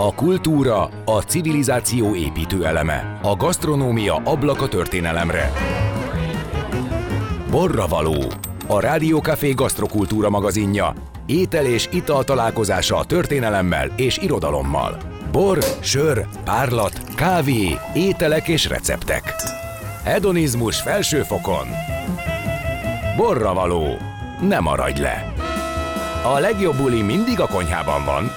[0.00, 3.18] A kultúra a civilizáció építő eleme.
[3.22, 5.52] A gasztronómia ablaka történelemre.
[7.50, 8.24] Borra való.
[8.66, 10.94] A Rádiókafé gasztrokultúra magazinja.
[11.26, 14.96] Étel és ital találkozása a történelemmel és irodalommal.
[15.32, 19.34] Bor, sör, párlat, kávé, ételek és receptek.
[20.04, 21.66] Hedonizmus felső fokon.
[23.16, 23.96] Borra való.
[24.40, 25.32] Ne maradj le!
[26.24, 28.27] A legjobb buli mindig a konyhában van.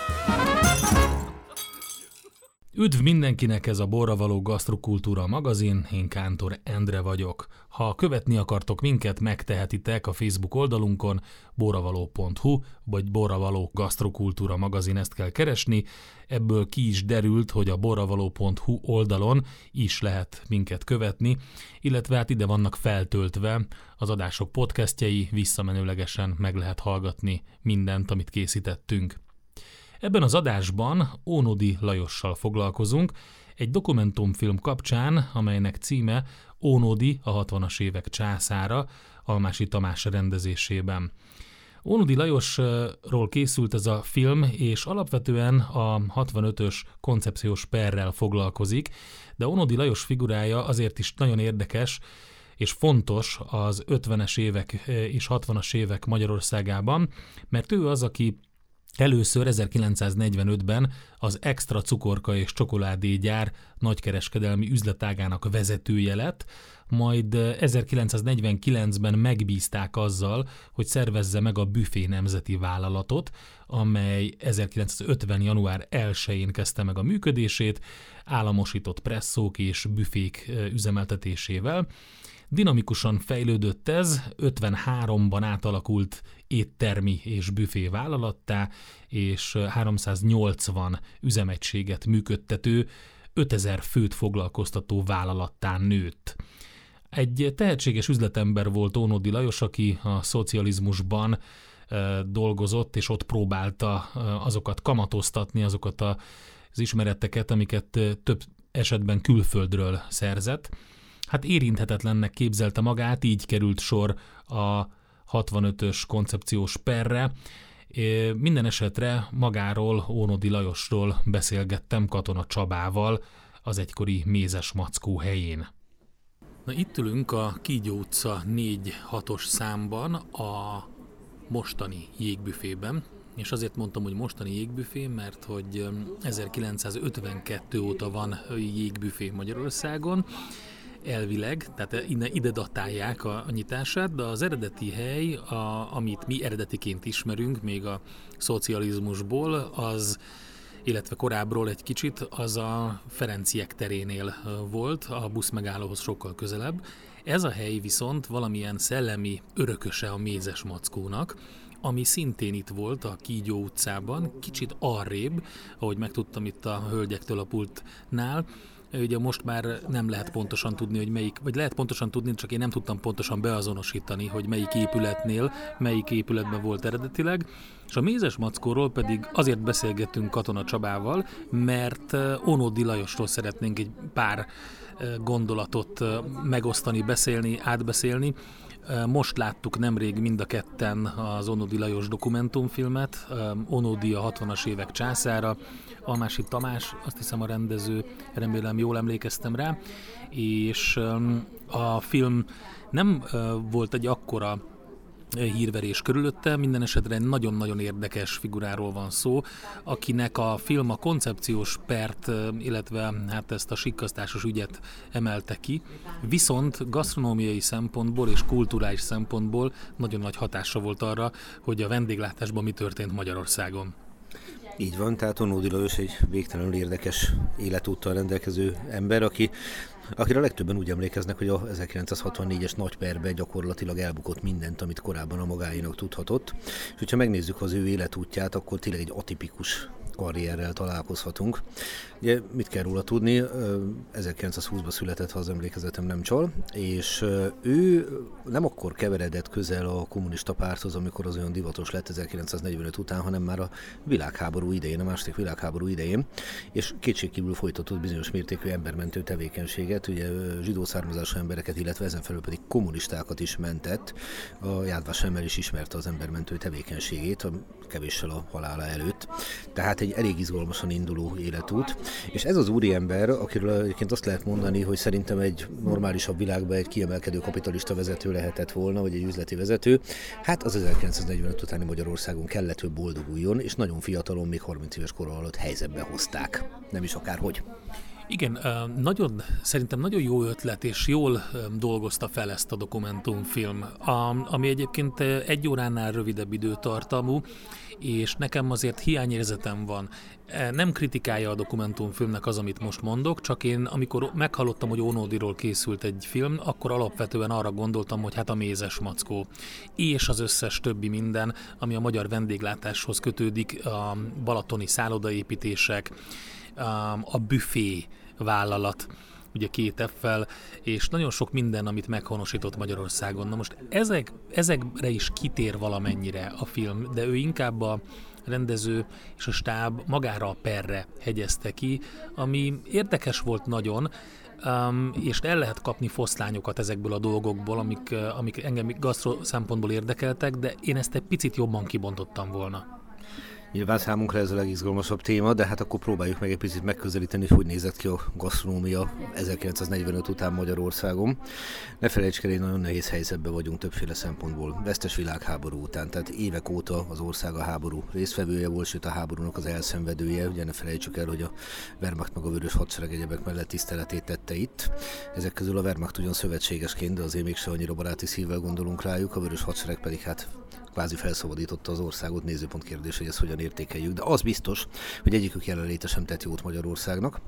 [2.81, 7.47] Üdv mindenkinek ez a Borra való gasztrokultúra magazin, én Kántor Endre vagyok.
[7.69, 11.21] Ha követni akartok minket, megtehetitek a Facebook oldalunkon,
[11.55, 15.83] borravaló.hu, vagy borravaló gasztrokultúra magazin, ezt kell keresni.
[16.27, 21.37] Ebből ki is derült, hogy a borravaló.hu oldalon is lehet minket követni,
[21.81, 23.65] illetve hát ide vannak feltöltve
[23.97, 29.19] az adások podcastjei, visszamenőlegesen meg lehet hallgatni mindent, amit készítettünk.
[30.01, 33.11] Ebben az adásban Ónodi Lajossal foglalkozunk,
[33.55, 36.23] egy dokumentumfilm kapcsán, amelynek címe
[36.61, 38.87] Ónodi a 60-as évek császára,
[39.23, 41.11] Almási Tamás rendezésében.
[41.83, 48.89] Ónodi Lajosról készült ez a film, és alapvetően a 65-ös koncepciós perrel foglalkozik,
[49.35, 51.99] de Ónodi Lajos figurája azért is nagyon érdekes,
[52.55, 57.09] és fontos az 50-es évek és 60-as évek Magyarországában,
[57.49, 58.39] mert ő az, aki
[58.97, 66.45] Először 1945-ben az Extra cukorka és csokoládégyár nagykereskedelmi üzletágának vezetője lett,
[66.89, 73.29] majd 1949-ben megbízták azzal, hogy szervezze meg a Büfé Nemzeti Vállalatot,
[73.67, 75.41] amely 1950.
[75.41, 77.81] január 1-én kezdte meg a működését,
[78.25, 81.87] államosított presszók és büfék üzemeltetésével.
[82.53, 88.69] Dinamikusan fejlődött ez, 53-ban átalakult éttermi és büfé vállalattá,
[89.07, 92.87] és 380 üzemegységet működtető,
[93.33, 96.35] 5000 főt foglalkoztató vállalattá nőtt.
[97.09, 101.39] Egy tehetséges üzletember volt Ónodi Lajos, aki a szocializmusban
[102.25, 103.97] dolgozott, és ott próbálta
[104.43, 108.41] azokat kamatoztatni, azokat az ismereteket, amiket több
[108.71, 110.69] esetben külföldről szerzett.
[111.31, 114.15] Hát érinthetetlennek képzelte magát, így került sor
[114.47, 114.87] a
[115.31, 117.31] 65-ös koncepciós perre.
[118.37, 123.23] Minden esetre magáról, Ónodi Lajosról beszélgettem Katona Csabával,
[123.63, 125.67] az egykori Mézes Mackó helyén.
[126.65, 130.87] Na itt ülünk a Kígyó utca 4-6-os számban a
[131.47, 133.03] mostani jégbüfében,
[133.35, 135.87] és azért mondtam, hogy mostani jégbüfé, mert hogy
[136.21, 140.25] 1952 óta van jégbüfé Magyarországon,
[141.05, 147.05] elvileg, tehát ide, ide datálják a, nyitását, de az eredeti hely, a, amit mi eredetiként
[147.05, 148.01] ismerünk, még a
[148.37, 150.17] szocializmusból, az
[150.83, 154.35] illetve korábbról egy kicsit, az a Ferenciek terénél
[154.69, 156.85] volt, a buszmegállóhoz sokkal közelebb.
[157.23, 161.35] Ez a hely viszont valamilyen szellemi örököse a mézes mackónak,
[161.81, 165.43] ami szintén itt volt a Kígyó utcában, kicsit arrébb,
[165.79, 168.45] ahogy megtudtam itt a hölgyektől a pultnál,
[168.93, 172.59] Ugye most már nem lehet pontosan tudni, hogy melyik, vagy lehet pontosan tudni, csak én
[172.59, 177.45] nem tudtam pontosan beazonosítani, hogy melyik épületnél, melyik épületben volt eredetileg.
[177.87, 183.89] És a Mézes Mackóról pedig azért beszélgettünk Katona Csabával, mert eh, Onódi Lajosról szeretnénk egy
[184.13, 184.39] pár
[184.97, 188.33] eh, gondolatot eh, megosztani, beszélni, átbeszélni.
[189.07, 193.27] Most láttuk nemrég mind a ketten az Onodi Lajos dokumentumfilmet,
[193.69, 195.57] Onodi a 60-as évek császára,
[196.03, 199.77] Almási Tamás, azt hiszem a rendező, remélem jól emlékeztem rá,
[200.29, 200.99] és
[201.67, 202.45] a film
[202.89, 203.23] nem
[203.71, 204.57] volt egy akkora
[205.37, 206.57] hírverés körülötte.
[206.57, 209.41] Minden esetre egy nagyon-nagyon érdekes figuráról van szó,
[209.83, 214.79] akinek a film a koncepciós pert, illetve hát ezt a sikkasztásos ügyet
[215.11, 215.81] emelte ki,
[216.29, 222.71] viszont gasztronómiai szempontból és kulturális szempontból nagyon nagy hatása volt arra, hogy a vendéglátásban mi
[222.71, 223.93] történt Magyarországon.
[224.77, 229.49] Így van, tehát Onódi Lajos egy végtelenül érdekes életúttal rendelkező ember, aki
[230.15, 235.45] akire a legtöbben úgy emlékeznek, hogy a 1964-es nagyperbe gyakorlatilag elbukott mindent, amit korábban a
[235.45, 236.53] magáinak tudhatott.
[236.65, 241.61] És hogyha megnézzük az ő életútját, akkor tényleg egy atipikus karrierrel találkozhatunk.
[242.21, 243.43] Ugye mit kell róla tudni?
[244.13, 247.25] 1920-ban született, ha az emlékezetem nem csal, és
[247.61, 248.07] ő
[248.45, 253.41] nem akkor keveredett közel a kommunista párthoz, amikor az olyan divatos lett 1945 után, hanem
[253.41, 253.69] már a
[254.03, 256.25] világháború idején, a második világháború idején,
[256.71, 260.27] és kétségkívül folytatott bizonyos mértékű embermentő tevékenységet, ugye
[260.61, 264.13] zsidó származású embereket, illetve ezen felül pedig kommunistákat is mentett.
[264.59, 267.47] A Jádvás is ismerte az embermentő tevékenységét,
[267.87, 269.27] kevéssel a halála előtt.
[269.73, 271.95] Tehát egy elég izgalmasan induló életút.
[272.31, 276.87] És ez az úriember, akiről egyébként azt lehet mondani, hogy szerintem egy normálisabb világban egy
[276.87, 279.99] kiemelkedő kapitalista vezető lehetett volna, vagy egy üzleti vezető,
[280.43, 285.27] hát az 1945 utáni Magyarországon kellett, hogy boldoguljon, és nagyon fiatalon, még 30 éves kor
[285.27, 286.63] alatt helyzetbe hozták.
[286.89, 287.63] Nem is akárhogy.
[288.33, 288.59] Igen,
[288.97, 291.43] nagyon, szerintem nagyon jó ötlet, és jól
[291.77, 293.85] dolgozta fel ezt a dokumentumfilm,
[294.45, 297.41] ami egyébként egy óránál rövidebb időtartamú,
[297.99, 300.09] és nekem azért hiányérzetem van.
[300.71, 306.03] Nem kritikája a dokumentumfilmnek az, amit most mondok, csak én amikor meghallottam, hogy Ónódiról készült
[306.03, 309.45] egy film, akkor alapvetően arra gondoltam, hogy hát a mézes mackó,
[309.95, 316.11] és az összes többi minden, ami a magyar vendéglátáshoz kötődik, a balatoni szállodaépítések,
[317.23, 318.05] a büfé
[318.43, 319.07] vállalat,
[319.53, 320.25] ugye két f
[320.81, 323.47] és nagyon sok minden, amit meghonosított Magyarországon.
[323.47, 327.99] Na most ezek, ezekre is kitér valamennyire a film, de ő inkább a
[328.45, 329.05] rendező
[329.37, 331.99] és a stáb magára a perre hegyezte ki,
[332.35, 334.09] ami érdekes volt nagyon,
[334.65, 340.55] um, és el lehet kapni foszlányokat ezekből a dolgokból, amik, amik engem gasztro szempontból érdekeltek,
[340.55, 343.00] de én ezt egy picit jobban kibontottam volna.
[343.71, 347.61] Nyilván számunkra ez a legizgalmasabb téma, de hát akkor próbáljuk meg egy picit megközelíteni, hogy
[347.61, 351.37] hogy nézett ki a gasztronómia 1945 után Magyarországon.
[351.99, 354.81] Ne felejtsd el, egy nagyon nehéz helyzetben vagyunk többféle szempontból.
[354.83, 359.57] Vesztes világháború után, tehát évek óta az ország a háború résztvevője volt, sőt a háborúnak
[359.57, 360.47] az elszenvedője.
[360.47, 361.51] Ugye ne felejtsük el, hogy a
[362.01, 364.91] Wehrmacht meg a Vörös Hadsereg egyebek mellett tiszteletét tette itt.
[365.35, 369.39] Ezek közül a Wehrmacht ugyan szövetségesként, de azért mégsem annyira baráti szívvel gondolunk rájuk, a
[369.39, 370.47] Vörös Hadsereg pedig hát
[370.91, 374.87] kvázi felszabadította az országot, nézőpont kérdés, hogy ezt hogyan értékeljük, de az biztos,
[375.23, 377.39] hogy egyikük jelenléte sem tett jót Magyarországnak.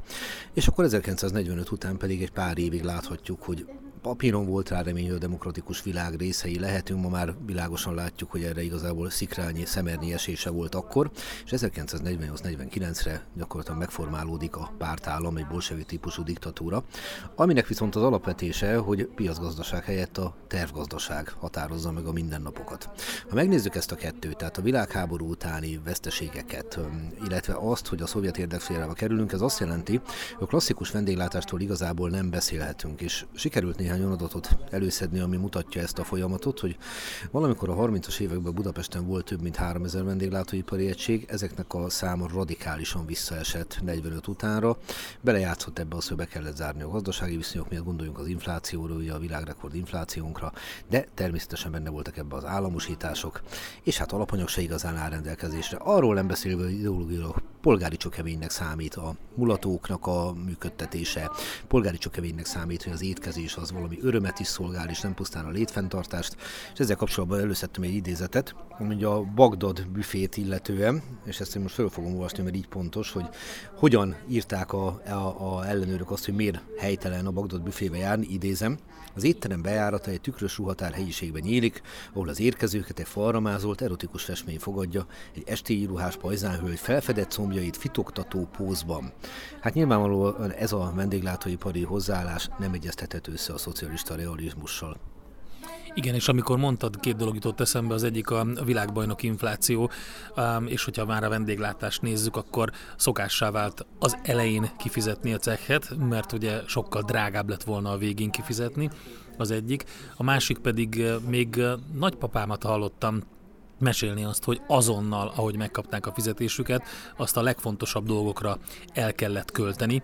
[0.53, 3.65] És akkor 1945 után pedig egy pár évig láthatjuk, hogy
[4.03, 8.43] papíron volt rá remény, hogy a demokratikus világ részei lehetünk, ma már világosan látjuk, hogy
[8.43, 11.11] erre igazából szikrányi, szemernyi esése volt akkor,
[11.45, 16.83] és 1948-49-re gyakorlatilag megformálódik a pártállam, egy bolsevi típusú diktatúra,
[17.35, 22.89] aminek viszont az alapvetése, hogy piacgazdaság helyett a tervgazdaság határozza meg a mindennapokat.
[23.29, 26.79] Ha megnézzük ezt a kettőt, tehát a világháború utáni veszteségeket,
[27.25, 30.01] illetve azt, hogy a szovjet érdekszférába kerülünk, ez azt jelenti,
[30.35, 35.81] hogy a klasszikus vendéglátástól igazából nem beszélhetünk, és sikerült néhány néhány adatot előszedni, ami mutatja
[35.81, 36.77] ezt a folyamatot, hogy
[37.31, 43.05] valamikor a 30-as években Budapesten volt több mint 3000 vendéglátóipari egység, ezeknek a száma radikálisan
[43.05, 44.77] visszaesett 45 utánra.
[45.21, 49.13] Belejátszott ebbe az, hogy be kellett zárni a gazdasági viszonyok miatt, gondoljunk az inflációra, ugye
[49.13, 50.53] a világrekord inflációnkra,
[50.89, 53.41] de természetesen benne voltak ebbe az államosítások,
[53.83, 55.77] és hát alapanyag se igazán áll rendelkezésre.
[55.77, 61.31] Arról nem beszélve, hogy ideológiailag polgári csokevénynek számít a mulatóknak a működtetése,
[61.67, 65.49] polgári csokevénynek számít, hogy az étkezés az valami örömet is szolgál, és nem pusztán a
[65.49, 66.35] létfenntartást.
[66.73, 71.73] És ezzel kapcsolatban előszedtem egy idézetet, ami a Bagdad büfét illetően, és ezt én most
[71.73, 73.25] föl fogom olvasni, mert így pontos, hogy
[73.75, 78.77] hogyan írták a, a, a ellenőrök azt, hogy miért helytelen a Bagdad büfébe járni, idézem.
[79.15, 81.81] Az étterem bejárata egy tükrös ruhatár helyiségben nyílik,
[82.13, 85.05] ahol az érkezőket egy falramázolt, erotikus festmény fogadja,
[85.35, 89.13] egy estélyi íruhás pajzánhölgy felfedett combjait fitoktató pózban.
[89.61, 95.12] Hát nyilvánvalóan ez a vendéglátóipari hozzáállás nem egyeztethető össze a szocialista realizmussal.
[95.95, 99.91] Igen, és amikor mondtad, két dolog jutott eszembe, az egyik a világbajnok infláció,
[100.65, 106.31] és hogyha már a vendéglátást nézzük, akkor szokássá vált az elején kifizetni a cechet, mert
[106.31, 108.89] ugye sokkal drágább lett volna a végén kifizetni,
[109.37, 109.83] az egyik.
[110.15, 113.21] A másik pedig uh, még uh, nagypapámat hallottam
[113.79, 116.83] mesélni azt, hogy azonnal, ahogy megkapták a fizetésüket,
[117.17, 118.57] azt a legfontosabb dolgokra
[118.93, 120.03] el kellett költeni,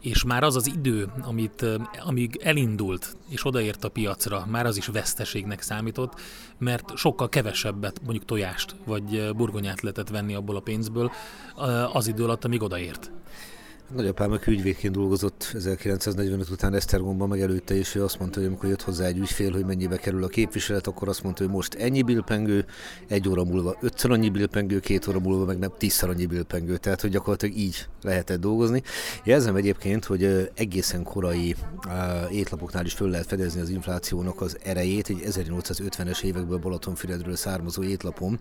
[0.00, 1.66] és már az az idő, amit,
[2.04, 6.20] amíg elindult és odaért a piacra, már az is veszteségnek számított,
[6.58, 11.10] mert sokkal kevesebbet, mondjuk tojást vagy burgonyát lehetett venni abból a pénzből
[11.92, 13.10] az idő alatt, amíg odaért.
[13.94, 18.68] Nagyapám, aki ügyvédként dolgozott 1945 után Esztergomban, meg előtte is, ő azt mondta, hogy amikor
[18.68, 22.02] jött hozzá egy ügyfél, hogy mennyibe kerül a képviselet, akkor azt mondta, hogy most ennyi
[22.02, 22.64] bilpengő,
[23.08, 27.00] egy óra múlva ötször annyi bilpengő, két óra múlva meg nem tízszer annyi bilpengő, tehát
[27.00, 28.82] hogy gyakorlatilag így lehetett dolgozni.
[29.24, 31.56] Jelzem egyébként, hogy egészen korai
[32.30, 38.38] étlapoknál is föl lehet fedezni az inflációnak az erejét, egy 1850-es évekből Balatonfüredről származó étlapon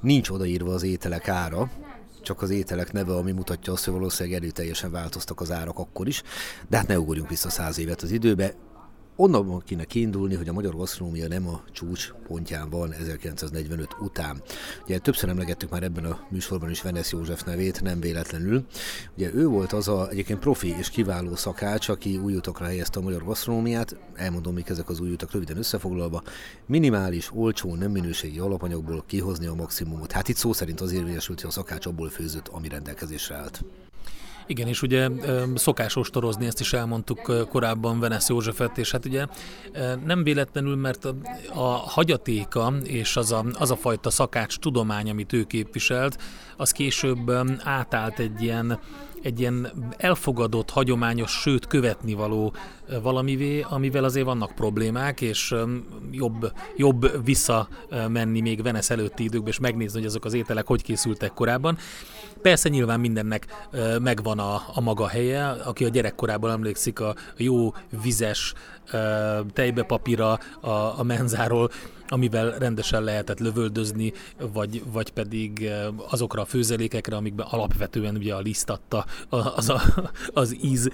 [0.00, 1.70] nincs odaírva az ételek ára,
[2.24, 6.22] csak az ételek neve, ami mutatja azt, hogy valószínűleg erőteljesen változtak az árak akkor is.
[6.68, 8.54] De hát ne ugorjunk vissza száz évet az időbe.
[9.16, 14.42] Onnan kéne kiindulni, hogy a magyar gasztronómia nem a csúcs pontján van 1945 után.
[14.84, 18.64] Ugye többször emlegettük már ebben a műsorban is Venesz József nevét, nem véletlenül.
[19.16, 23.02] Ugye ő volt az a egyébként profi és kiváló szakács, aki új utakra helyezte a
[23.02, 23.96] magyar gasztronómiát.
[24.14, 26.22] Elmondom, mik ezek az új utak röviden összefoglalva.
[26.66, 30.12] Minimális, olcsó, nem minőségi alapanyagból kihozni a maximumot.
[30.12, 33.64] Hát itt szó szerint az érvényesült, hogy a szakács abból főzött, ami rendelkezésre állt.
[34.46, 35.08] Igen, és ugye
[35.54, 39.26] szokás ostorozni, ezt is elmondtuk korábban Venesz Józsefet, és hát ugye
[40.04, 41.14] nem véletlenül, mert a,
[41.54, 46.22] a hagyatéka és az a, az a fajta szakács tudomány, amit ő képviselt,
[46.56, 47.30] az később
[47.62, 48.78] átállt egy ilyen
[49.24, 52.52] egy ilyen elfogadott, hagyományos, sőt követni való
[53.02, 55.54] valamivé, amivel azért vannak problémák, és
[56.10, 61.32] jobb, jobb visszamenni még Venesz előtti időkbe, és megnézni, hogy azok az ételek hogy készültek
[61.32, 61.78] korábban.
[62.42, 68.54] Persze nyilván mindennek megvan a, a maga helye, aki a gyerekkorában emlékszik a jó vizes
[69.52, 71.70] tejbepapíra a, a menzáról,
[72.08, 74.12] amivel rendesen lehetett lövöldözni,
[74.52, 75.70] vagy, vagy pedig
[76.10, 78.80] azokra a főzelékekre, amikben alapvetően ugye a liszt
[79.28, 79.80] az, a,
[80.32, 80.90] az íz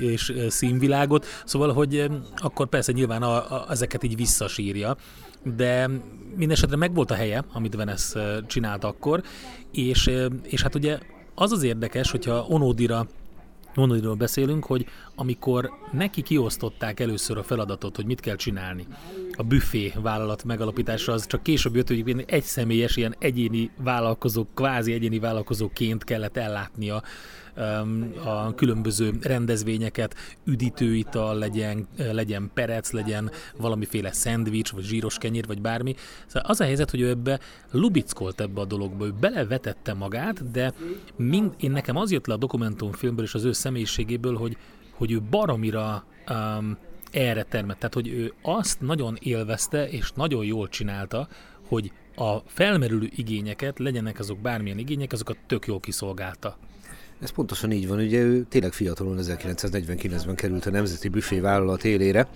[0.00, 1.26] és színvilágot.
[1.44, 4.96] Szóval, hogy akkor persze nyilván a, a, ezeket így visszasírja,
[5.56, 5.90] de
[6.36, 8.14] mindesetre megvolt a helye, amit Venesz
[8.46, 9.22] csinált akkor,
[9.72, 10.10] és,
[10.42, 10.98] és hát ugye
[11.34, 13.06] az az érdekes, hogyha Onódira
[13.76, 18.86] Onodiról beszélünk, hogy amikor neki kiosztották először a feladatot, hogy mit kell csinálni,
[19.32, 24.92] a büfé vállalat megalapítása az csak később jött, hogy egy személyes, ilyen egyéni vállalkozó, kvázi
[24.92, 27.02] egyéni vállalkozóként kellett ellátnia
[28.24, 30.14] a különböző rendezvényeket,
[30.44, 35.94] üdítőital legyen, legyen perec, legyen valamiféle szendvics, vagy zsíros kenyér, vagy bármi.
[36.26, 37.40] Szóval az a helyzet, hogy ő ebbe
[37.70, 40.72] lubickolt ebbe a dologba, ő belevetette magát, de
[41.16, 44.56] mind, én nekem az jött le a dokumentumfilmből és az ő személyiségéből, hogy,
[44.90, 46.76] hogy ő baromira um,
[47.10, 47.78] erre termett.
[47.78, 51.28] Tehát, hogy ő azt nagyon élvezte, és nagyon jól csinálta,
[51.66, 56.56] hogy a felmerülő igényeket, legyenek azok bármilyen igények, azokat tök jól kiszolgálta.
[57.20, 62.28] Ez pontosan így van, ugye ő tényleg fiatalon 1949-ben került a Nemzeti Büfé vállalat élére.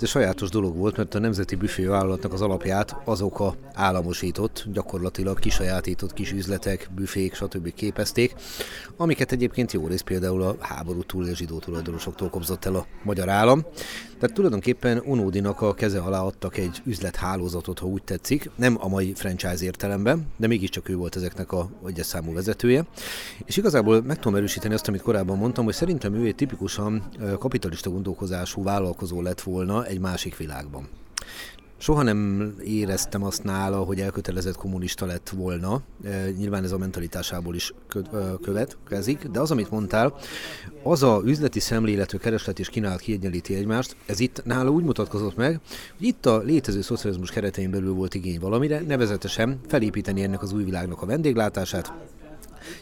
[0.00, 5.38] Ez sajátos dolog volt, mert a Nemzeti Büfé vállalatnak az alapját azok a államosított, gyakorlatilag
[5.38, 7.74] kisajátított kis üzletek, büfék, stb.
[7.74, 8.34] képezték,
[8.96, 13.28] amiket egyébként jó rész például a háború túl és zsidó tulajdonosoktól kobzott el a magyar
[13.28, 13.64] állam.
[14.18, 19.12] Tehát tulajdonképpen Onódinak a keze alá adtak egy üzlethálózatot, ha úgy tetszik, nem a mai
[19.14, 22.86] franchise értelemben, de mégiscsak ő volt ezeknek a egyes számú vezetője.
[23.44, 27.02] És igazából meg tudom erősíteni azt, amit korábban mondtam, hogy szerintem ő egy tipikusan
[27.38, 30.88] kapitalista gondolkozású vállalkozó lett volna egy másik világban.
[31.78, 35.80] Soha nem éreztem azt nála, hogy elkötelezett kommunista lett volna.
[36.36, 37.74] Nyilván ez a mentalitásából is
[38.42, 40.14] következik, de az, amit mondtál,
[40.82, 45.60] az a üzleti szemléletű kereslet és kínálat kiegyenlíti egymást, ez itt nála úgy mutatkozott meg,
[45.98, 50.64] hogy itt a létező szocializmus keretein belül volt igény valamire, nevezetesen felépíteni ennek az új
[50.64, 51.92] világnak a vendéglátását,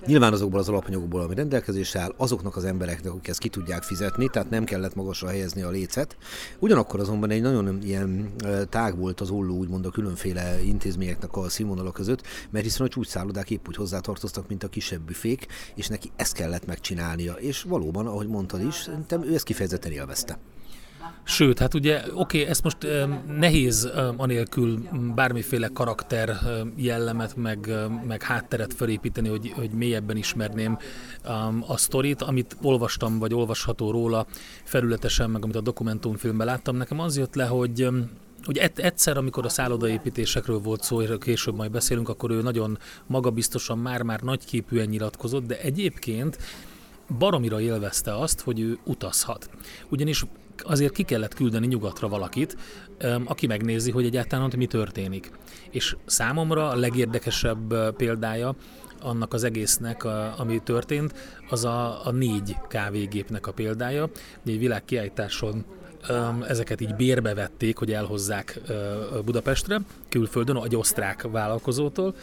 [0.07, 4.29] Nyilván azokból az alapanyagokból, ami rendelkezésre áll, azoknak az embereknek, akik ezt ki tudják fizetni,
[4.29, 6.17] tehát nem kellett magasra helyezni a lécet.
[6.59, 8.31] Ugyanakkor azonban egy nagyon ilyen
[8.69, 13.51] tág volt az olló, úgymond a különféle intézményeknek a színvonala között, mert hiszen a csúcsszállodák
[13.51, 17.33] épp úgy hozzátartoztak, mint a kisebb büfék, és neki ezt kellett megcsinálnia.
[17.33, 20.39] És valóban, ahogy mondtad is, szerintem ő ezt kifejezetten élvezte.
[21.23, 22.77] Sőt, hát ugye, oké, okay, ezt most
[23.39, 24.79] nehéz anélkül
[25.15, 26.37] bármiféle karakter
[26.77, 27.71] jellemet, meg,
[28.07, 30.79] meg hátteret felépíteni, hogy, hogy mélyebben ismerném
[31.67, 34.27] a sztorit, amit olvastam, vagy olvasható róla
[34.65, 37.89] felületesen, meg amit a dokumentumfilmben láttam, nekem az jött le, hogy
[38.45, 43.79] hogy egyszer, amikor a szállodaépítésekről volt szó, és később majd beszélünk, akkor ő nagyon magabiztosan
[43.79, 46.39] már-már nagyképűen nyilatkozott, de egyébként
[47.19, 49.51] baromira élvezte azt, hogy ő utazhat.
[49.89, 50.25] Ugyanis
[50.65, 52.57] azért ki kellett küldeni nyugatra valakit,
[53.25, 55.31] aki megnézi, hogy egyáltalán ott mi történik.
[55.71, 58.55] És számomra a legérdekesebb példája
[59.03, 60.05] annak az egésznek,
[60.37, 61.15] ami történt,
[61.49, 64.11] az a, a négy kávégépnek a példája.
[64.47, 65.65] Egy világkiállításon
[66.49, 68.61] ezeket így bérbe vették, hogy elhozzák
[69.25, 72.15] Budapestre, külföldön, egy osztrák vállalkozótól,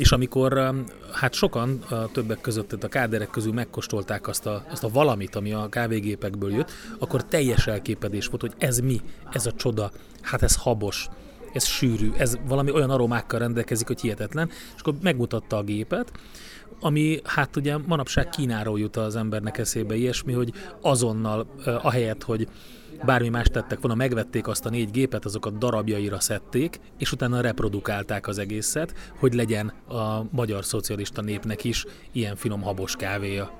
[0.00, 4.88] és amikor um, hát sokan többek között a káderek közül megkóstolták azt a, azt a
[4.88, 9.00] valamit, ami a kávégépekből jött, akkor teljes elképedés volt, hogy ez mi,
[9.32, 9.90] ez a csoda,
[10.20, 11.08] hát ez habos,
[11.52, 16.12] ez sűrű, ez valami olyan aromákkal rendelkezik, hogy hihetetlen, és akkor megmutatta a gépet,
[16.80, 21.46] ami hát ugye manapság Kínáról jut az embernek eszébe ilyesmi, hogy azonnal
[21.82, 22.48] ahelyett, hogy
[23.04, 28.26] bármi más tettek volna, megvették azt a négy gépet, azokat darabjaira szedték, és utána reprodukálták
[28.26, 33.59] az egészet, hogy legyen a magyar szocialista népnek is ilyen finom habos kávéja.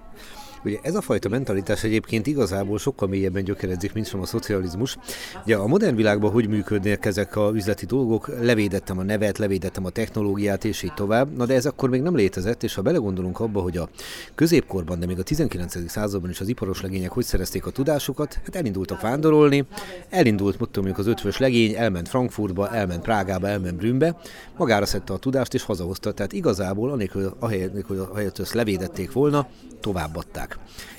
[0.64, 4.97] Ugye ez a fajta mentalitás egyébként igazából sokkal mélyebben gyökeredzik, mint sem a szocializmus.
[5.45, 8.31] Ugye a modern világban hogy működnek ezek a üzleti dolgok?
[8.40, 11.37] Levédettem a nevet, levédettem a technológiát, és így tovább.
[11.37, 13.88] Na de ez akkor még nem létezett, és ha belegondolunk abba, hogy a
[14.35, 15.90] középkorban, de még a 19.
[15.90, 19.64] században is az iparos legények hogy szerezték a tudásukat, hát elindultak vándorolni,
[20.09, 24.17] elindult, mondjuk az ötvös legény, elment Frankfurtba, elment Prágába, elment Brünnbe,
[24.57, 26.12] magára szedte a tudást és hazahozta.
[26.12, 29.49] Tehát igazából, anélkül, ahelyett, hogy ahelyett ezt levédették volna,
[29.81, 30.50] továbbadták.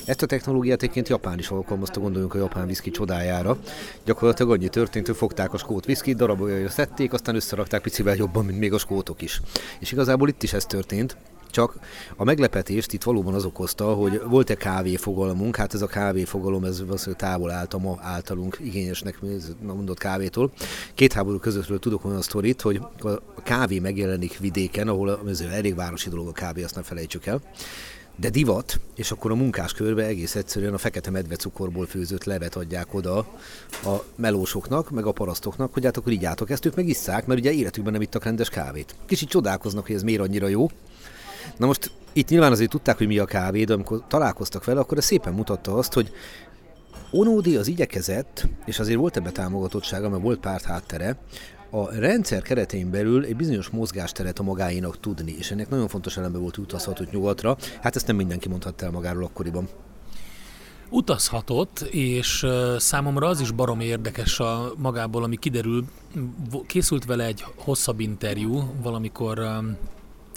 [0.06, 3.58] Ezt a technológiát egyébként Japán is alkalmazta, gondoljunk a japán viszki csodájára.
[4.06, 8.60] Gyakorlatilag annyi történt, hogy fogták a skót viszkit, darabolja szedték, aztán összerakták picivel jobban, mint
[8.60, 9.42] még a skótok is.
[9.80, 11.18] És igazából itt is ez történt.
[11.52, 11.80] Csak
[12.16, 17.20] a meglepetést itt valóban az okozta, hogy volt-e kávéfogalmunk, hát ez a kávéfogalom, ez valószínűleg
[17.20, 19.20] távol állt a ma általunk igényesnek
[19.62, 20.52] mondott kávétól.
[20.94, 22.82] Két háború közöttről tudok olyan sztorit, hogy
[23.36, 27.42] a kávé megjelenik vidéken, ahol ez elég városi dolog a kávé, azt ne felejtsük el
[28.16, 32.94] de divat, és akkor a munkáskörbe egész egyszerűen a fekete medve cukorból főzött levet adják
[32.94, 33.18] oda
[33.84, 37.40] a melósoknak, meg a parasztoknak, hogy hát akkor így átok ezt, ők meg isszák, mert
[37.40, 38.96] ugye életükben nem ittak rendes kávét.
[39.06, 40.70] Kicsit csodálkoznak, hogy ez miért annyira jó,
[41.58, 44.98] Na most itt nyilván azért tudták, hogy mi a kávé, de amikor találkoztak vele, akkor
[44.98, 46.12] ez szépen mutatta azt, hogy
[47.12, 51.18] Onódi az igyekezett, és azért volt ebbe támogatottsága, mert volt párt háttere,
[51.72, 56.38] a rendszer keretein belül egy bizonyos mozgásteret a magáénak tudni, és ennek nagyon fontos eleme
[56.38, 57.58] volt, hogy utazhatott nyugatra.
[57.82, 59.68] Hát ezt nem mindenki mondhatta el magáról akkoriban.
[60.90, 62.46] Utazhatott, és
[62.78, 65.86] számomra az is barom érdekes a magából, ami kiderül.
[66.66, 69.62] Készült vele egy hosszabb interjú valamikor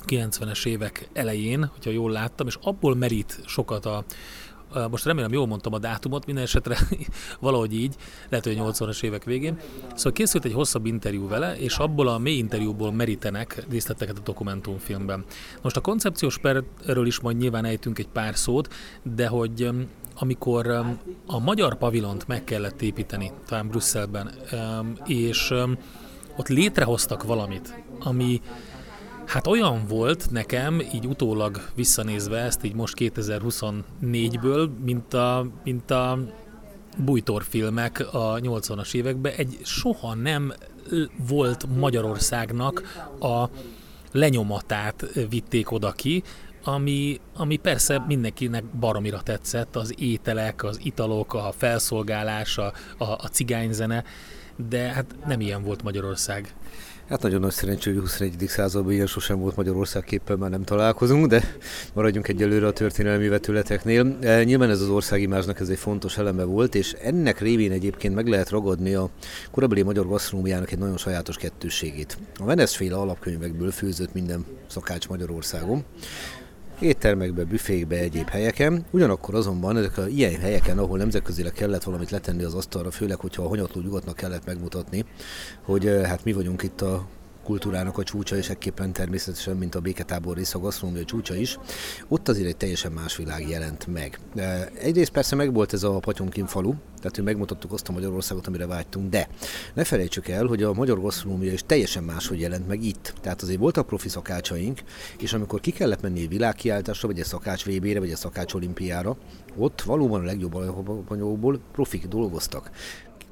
[0.06, 4.04] 90-es évek elején, hogyha jól láttam, és abból merít sokat a,
[4.90, 6.78] most remélem jól mondtam a dátumot, minden esetre
[7.40, 7.94] valahogy így,
[8.28, 9.58] lehet, hogy 80-as évek végén.
[9.94, 15.24] Szóval készült egy hosszabb interjú vele, és abból a mély interjúból merítenek részleteket a dokumentumfilmben.
[15.62, 19.68] Most a koncepciós perről is majd nyilván ejtünk egy pár szót, de hogy
[20.18, 20.66] amikor
[21.26, 24.30] a magyar pavilont meg kellett építeni, talán Brüsszelben,
[25.06, 25.52] és
[26.36, 28.40] ott létrehoztak valamit, ami
[29.26, 36.18] Hát olyan volt nekem, így utólag visszanézve ezt, így most 2024-ből, mint a, mint a
[36.98, 39.32] bújtorfilmek a 80-as években.
[39.36, 40.52] Egy soha nem
[41.28, 43.48] volt Magyarországnak a
[44.12, 46.22] lenyomatát vitték oda ki,
[46.64, 53.28] ami, ami persze mindenkinek baromira tetszett, az ételek, az italok, a felszolgálás, a, a, a
[53.32, 54.04] cigányzene,
[54.68, 56.54] de hát nem ilyen volt Magyarország.
[57.08, 58.44] Hát nagyon nagy szerencsé, hogy a 21.
[58.48, 61.56] században ilyen sosem volt Magyarország képpen, már nem találkozunk, de
[61.92, 64.16] maradjunk egyelőre a történelmi vetületeknél.
[64.20, 68.28] E, nyilván ez az országimázsnak ez egy fontos eleme volt, és ennek révén egyébként meg
[68.28, 69.10] lehet ragadni a
[69.50, 72.18] korabeli magyar gasztronómiának egy nagyon sajátos kettőségét.
[72.38, 75.84] A Veneszféle alapkönyvekből főzött minden szakács Magyarországon
[76.80, 78.84] éttermekbe, büfékbe, egyéb helyeken.
[78.90, 83.42] Ugyanakkor azonban ezek a ilyen helyeken, ahol nemzetközileg kellett valamit letenni az asztalra, főleg, hogyha
[83.42, 85.04] a hanyatló nyugatnak kellett megmutatni,
[85.62, 87.06] hogy hát mi vagyunk itt a
[87.44, 91.58] kultúrának a csúcsa, és ekképpen természetesen, mint a béketábor rész a gasztronómia csúcsa is,
[92.08, 94.18] ott azért egy teljesen más világ jelent meg.
[94.80, 98.66] Egyrészt persze meg volt ez a Patyonkin falu, tehát hogy megmutattuk azt a Magyarországot, amire
[98.66, 99.28] vágytunk, de
[99.74, 103.14] ne felejtsük el, hogy a magyar gasztronómia is teljesen máshogy jelent meg itt.
[103.20, 104.80] Tehát azért voltak profi szakácsaink,
[105.18, 109.16] és amikor ki kellett menni egy világkiáltásra, vagy egy szakács VB-re, vagy egy szakács olimpiára,
[109.56, 112.70] ott valóban a legjobb alapanyagokból profik dolgoztak.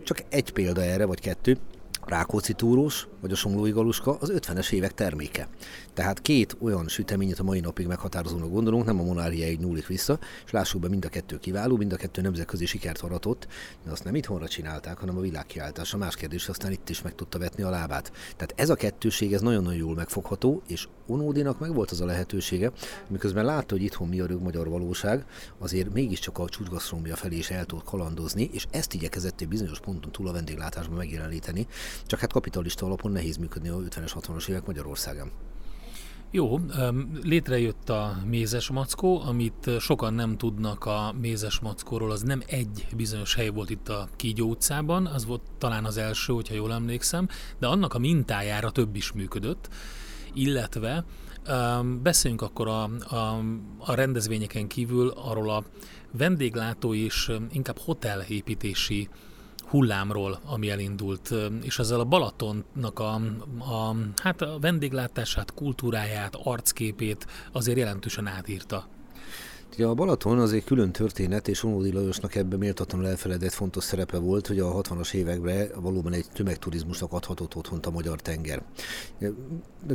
[0.04, 1.58] Csak egy példa erre, vagy kettő.
[2.06, 5.48] Rákóczi túrós, vagy a Somlói Galuska az 50-es évek terméke.
[5.94, 10.50] Tehát két olyan süteményet a mai napig meghatározónak gondolunk, nem a monárhiáig nyúlik vissza, és
[10.50, 13.46] lássuk be, mind a kettő kiváló, mind a kettő nemzetközi sikert aratott,
[13.84, 15.96] de azt nem itthonra csinálták, hanem a világkiáltása.
[15.96, 18.12] Más kérdés, aztán itt is meg tudta vetni a lábát.
[18.36, 22.72] Tehát ez a kettőség, ez nagyon-nagyon jól megfogható, és Onódinak meg volt az a lehetősége,
[23.08, 25.24] miközben látta, hogy itthon mi a magyar valóság,
[25.58, 30.12] azért mégiscsak a csúcsgasztrómia felé is el tud kalandozni, és ezt igyekezett egy bizonyos ponton
[30.12, 31.66] túl a vendéglátásban megjeleníteni,
[32.06, 35.30] csak hát kapitalista alapon nehéz működni a 50-es, 60-as évek Magyarországon.
[36.34, 36.60] Jó,
[37.22, 43.34] létrejött a mézes mackó, amit sokan nem tudnak a mézes mackóról, az nem egy bizonyos
[43.34, 47.28] hely volt itt a Kígyó utcában, az volt talán az első, hogyha jól emlékszem,
[47.58, 49.68] de annak a mintájára több is működött,
[50.34, 51.04] illetve
[52.02, 52.82] beszéljünk akkor a,
[53.14, 53.38] a,
[53.78, 55.64] a rendezvényeken kívül arról a
[56.10, 59.08] vendéglátó és inkább hotelépítési
[59.72, 63.14] hullámról, ami elindult, és ezzel a Balatonnak a,
[63.58, 68.86] a, hát a vendéglátását, kultúráját, arcképét azért jelentősen átírta.
[69.74, 74.18] Ugye a Balaton az egy külön történet, és Onódi Lajosnak ebben méltatlanul elfeledett fontos szerepe
[74.18, 78.62] volt, hogy a 60-as években valóban egy tömegturizmusnak adhatott otthont a magyar tenger.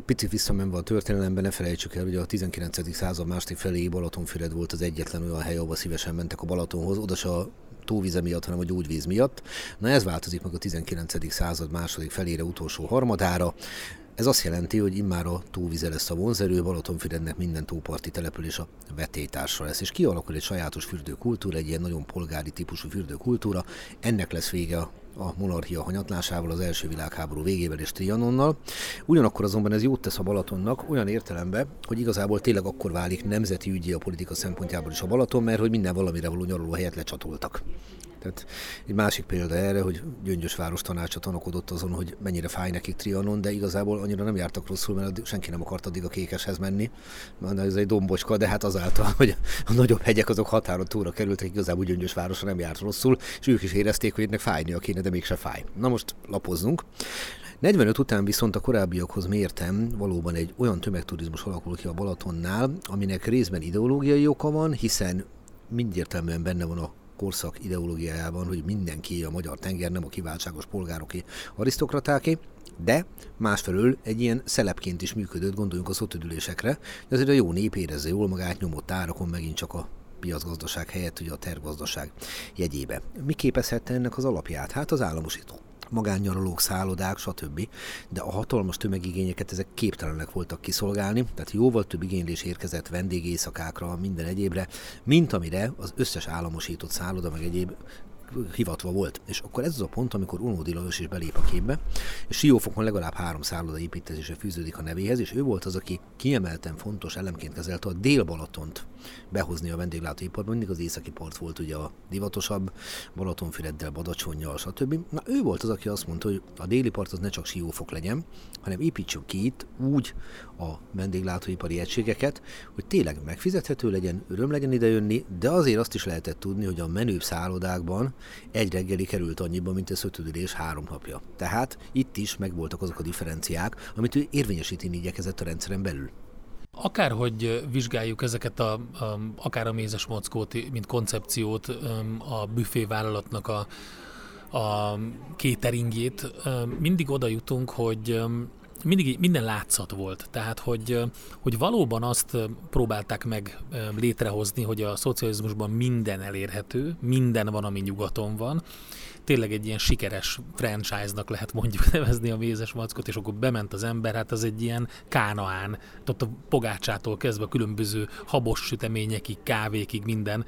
[0.06, 2.94] Pici visszamenve a történelemben, ne felejtsük el, hogy a 19.
[2.96, 7.16] század második felé Balatonfüred volt az egyetlen olyan hely, ahol szívesen mentek a Balatonhoz, oda
[7.16, 7.50] se a
[7.86, 9.42] tóvize miatt, hanem a gyógyvíz miatt.
[9.78, 11.32] Na ez változik meg a 19.
[11.32, 13.54] század második felére, utolsó harmadára.
[14.18, 18.68] Ez azt jelenti, hogy immár a tóvize lesz a vonzerő, Balatonfürednek minden tóparti település a
[18.96, 23.66] vetétársa lesz, és kialakul egy sajátos fürdőkultúra, egy ilyen nagyon polgári típusú fürdőkultúra.
[24.00, 28.58] Ennek lesz vége a a monarchia hanyatlásával, az első világháború végével és Trianonnal.
[29.06, 33.70] Ugyanakkor azonban ez jót tesz a Balatonnak olyan értelemben, hogy igazából tényleg akkor válik nemzeti
[33.70, 37.64] ügyi a politika szempontjából is a Balaton, mert hogy minden valamire való nyaraló helyet lecsatoltak.
[38.20, 38.46] Tehát
[38.88, 43.42] egy másik példa erre, hogy Gyöngyös város tanácsa tanakodott azon, hogy mennyire fáj nekik Trianon,
[43.42, 46.92] de igazából annyira nem jártak rosszul, mert senki nem akart addig a kékeshez menni.
[47.38, 51.48] Mert ez egy dombocska, de hát azáltal, hogy a nagyobb hegyek azok határon túlra kerültek,
[51.48, 55.10] igazából Gyöngyös városra nem járt rosszul, és ők is érezték, hogy ennek fájnia kéne, de
[55.10, 55.64] mégse fáj.
[55.80, 56.84] Na most lapozzunk.
[57.60, 63.26] 45 után viszont a korábbiakhoz mértem valóban egy olyan tömegturizmus alakul ki a Balatonnál, aminek
[63.26, 65.26] részben ideológiai oka van, hiszen
[65.70, 71.24] mindértelműen benne van a korszak ideológiájában, hogy mindenki a magyar tenger, nem a kiváltságos polgároké,
[71.56, 72.38] arisztokratáké,
[72.84, 73.06] de
[73.38, 78.10] másfelől egy ilyen szelepként is működött, gondoljunk az ötödülésekre, de azért a jó nép érezze
[78.10, 79.88] jól magát nyomott árakon megint csak a
[80.20, 82.12] piacgazdaság helyett ugye a tervgazdaság
[82.56, 83.02] jegyébe.
[83.26, 84.72] Mi képezhette ennek az alapját?
[84.72, 85.56] Hát az államosító
[85.90, 87.68] magánnyaralók, szállodák, stb.
[88.10, 94.26] De a hatalmas tömegigényeket ezek képtelenek voltak kiszolgálni, tehát jóval több igénylés érkezett vendégészakákra, minden
[94.26, 94.68] egyébre,
[95.04, 97.72] mint amire az összes államosított szálloda, meg egyéb
[98.56, 99.22] hivatva volt.
[99.26, 101.80] És akkor ez az a pont, amikor Unódi Lajos is belép a képbe,
[102.28, 106.76] és Siófokon legalább három szálloda építkezése fűződik a nevéhez, és ő volt az, aki kiemelten
[106.76, 108.86] fontos elemként kezelte a Dél-Balatont
[109.30, 110.52] behozni a vendéglátóiparba.
[110.52, 112.72] Mindig az északi part volt ugye a divatosabb,
[113.16, 115.00] Balatonfüreddel, Badacsonyjal, stb.
[115.10, 117.92] Na ő volt az, aki azt mondta, hogy a déli part az ne csak Siófok
[117.92, 118.26] legyen,
[118.62, 120.14] hanem építsük ki itt úgy
[120.60, 122.42] a vendéglátóipari egységeket,
[122.76, 126.88] hogy tényleg megfizethető legyen, öröm legyen idejönni, de azért azt is lehetett tudni, hogy a
[126.88, 128.14] menőbb szállodákban
[128.52, 131.22] egy reggeli került annyiba, mint egy szötődülés három napja.
[131.36, 136.10] Tehát itt is megvoltak azok a differenciák, amit ő érvényesíteni igyekezett a rendszeren belül.
[136.72, 141.68] Akárhogy vizsgáljuk ezeket a, a akár a mézes mockót, mint koncepciót,
[142.18, 143.68] a büfévállalatnak a,
[144.58, 145.00] a
[145.36, 146.32] cateringét,
[146.80, 148.22] mindig oda jutunk, hogy
[148.84, 150.28] mindig minden látszat volt.
[150.32, 151.02] Tehát, hogy,
[151.40, 152.38] hogy valóban azt
[152.70, 153.58] próbálták meg
[153.98, 158.64] létrehozni, hogy a szocializmusban minden elérhető, minden van, ami nyugaton van.
[159.24, 163.84] Tényleg egy ilyen sikeres franchise-nak lehet mondjuk nevezni a mézes mackot, és akkor bement az
[163.84, 170.46] ember, hát az egy ilyen kánaán, tehát a pogácsától kezdve különböző habos süteményekig, kávékig minden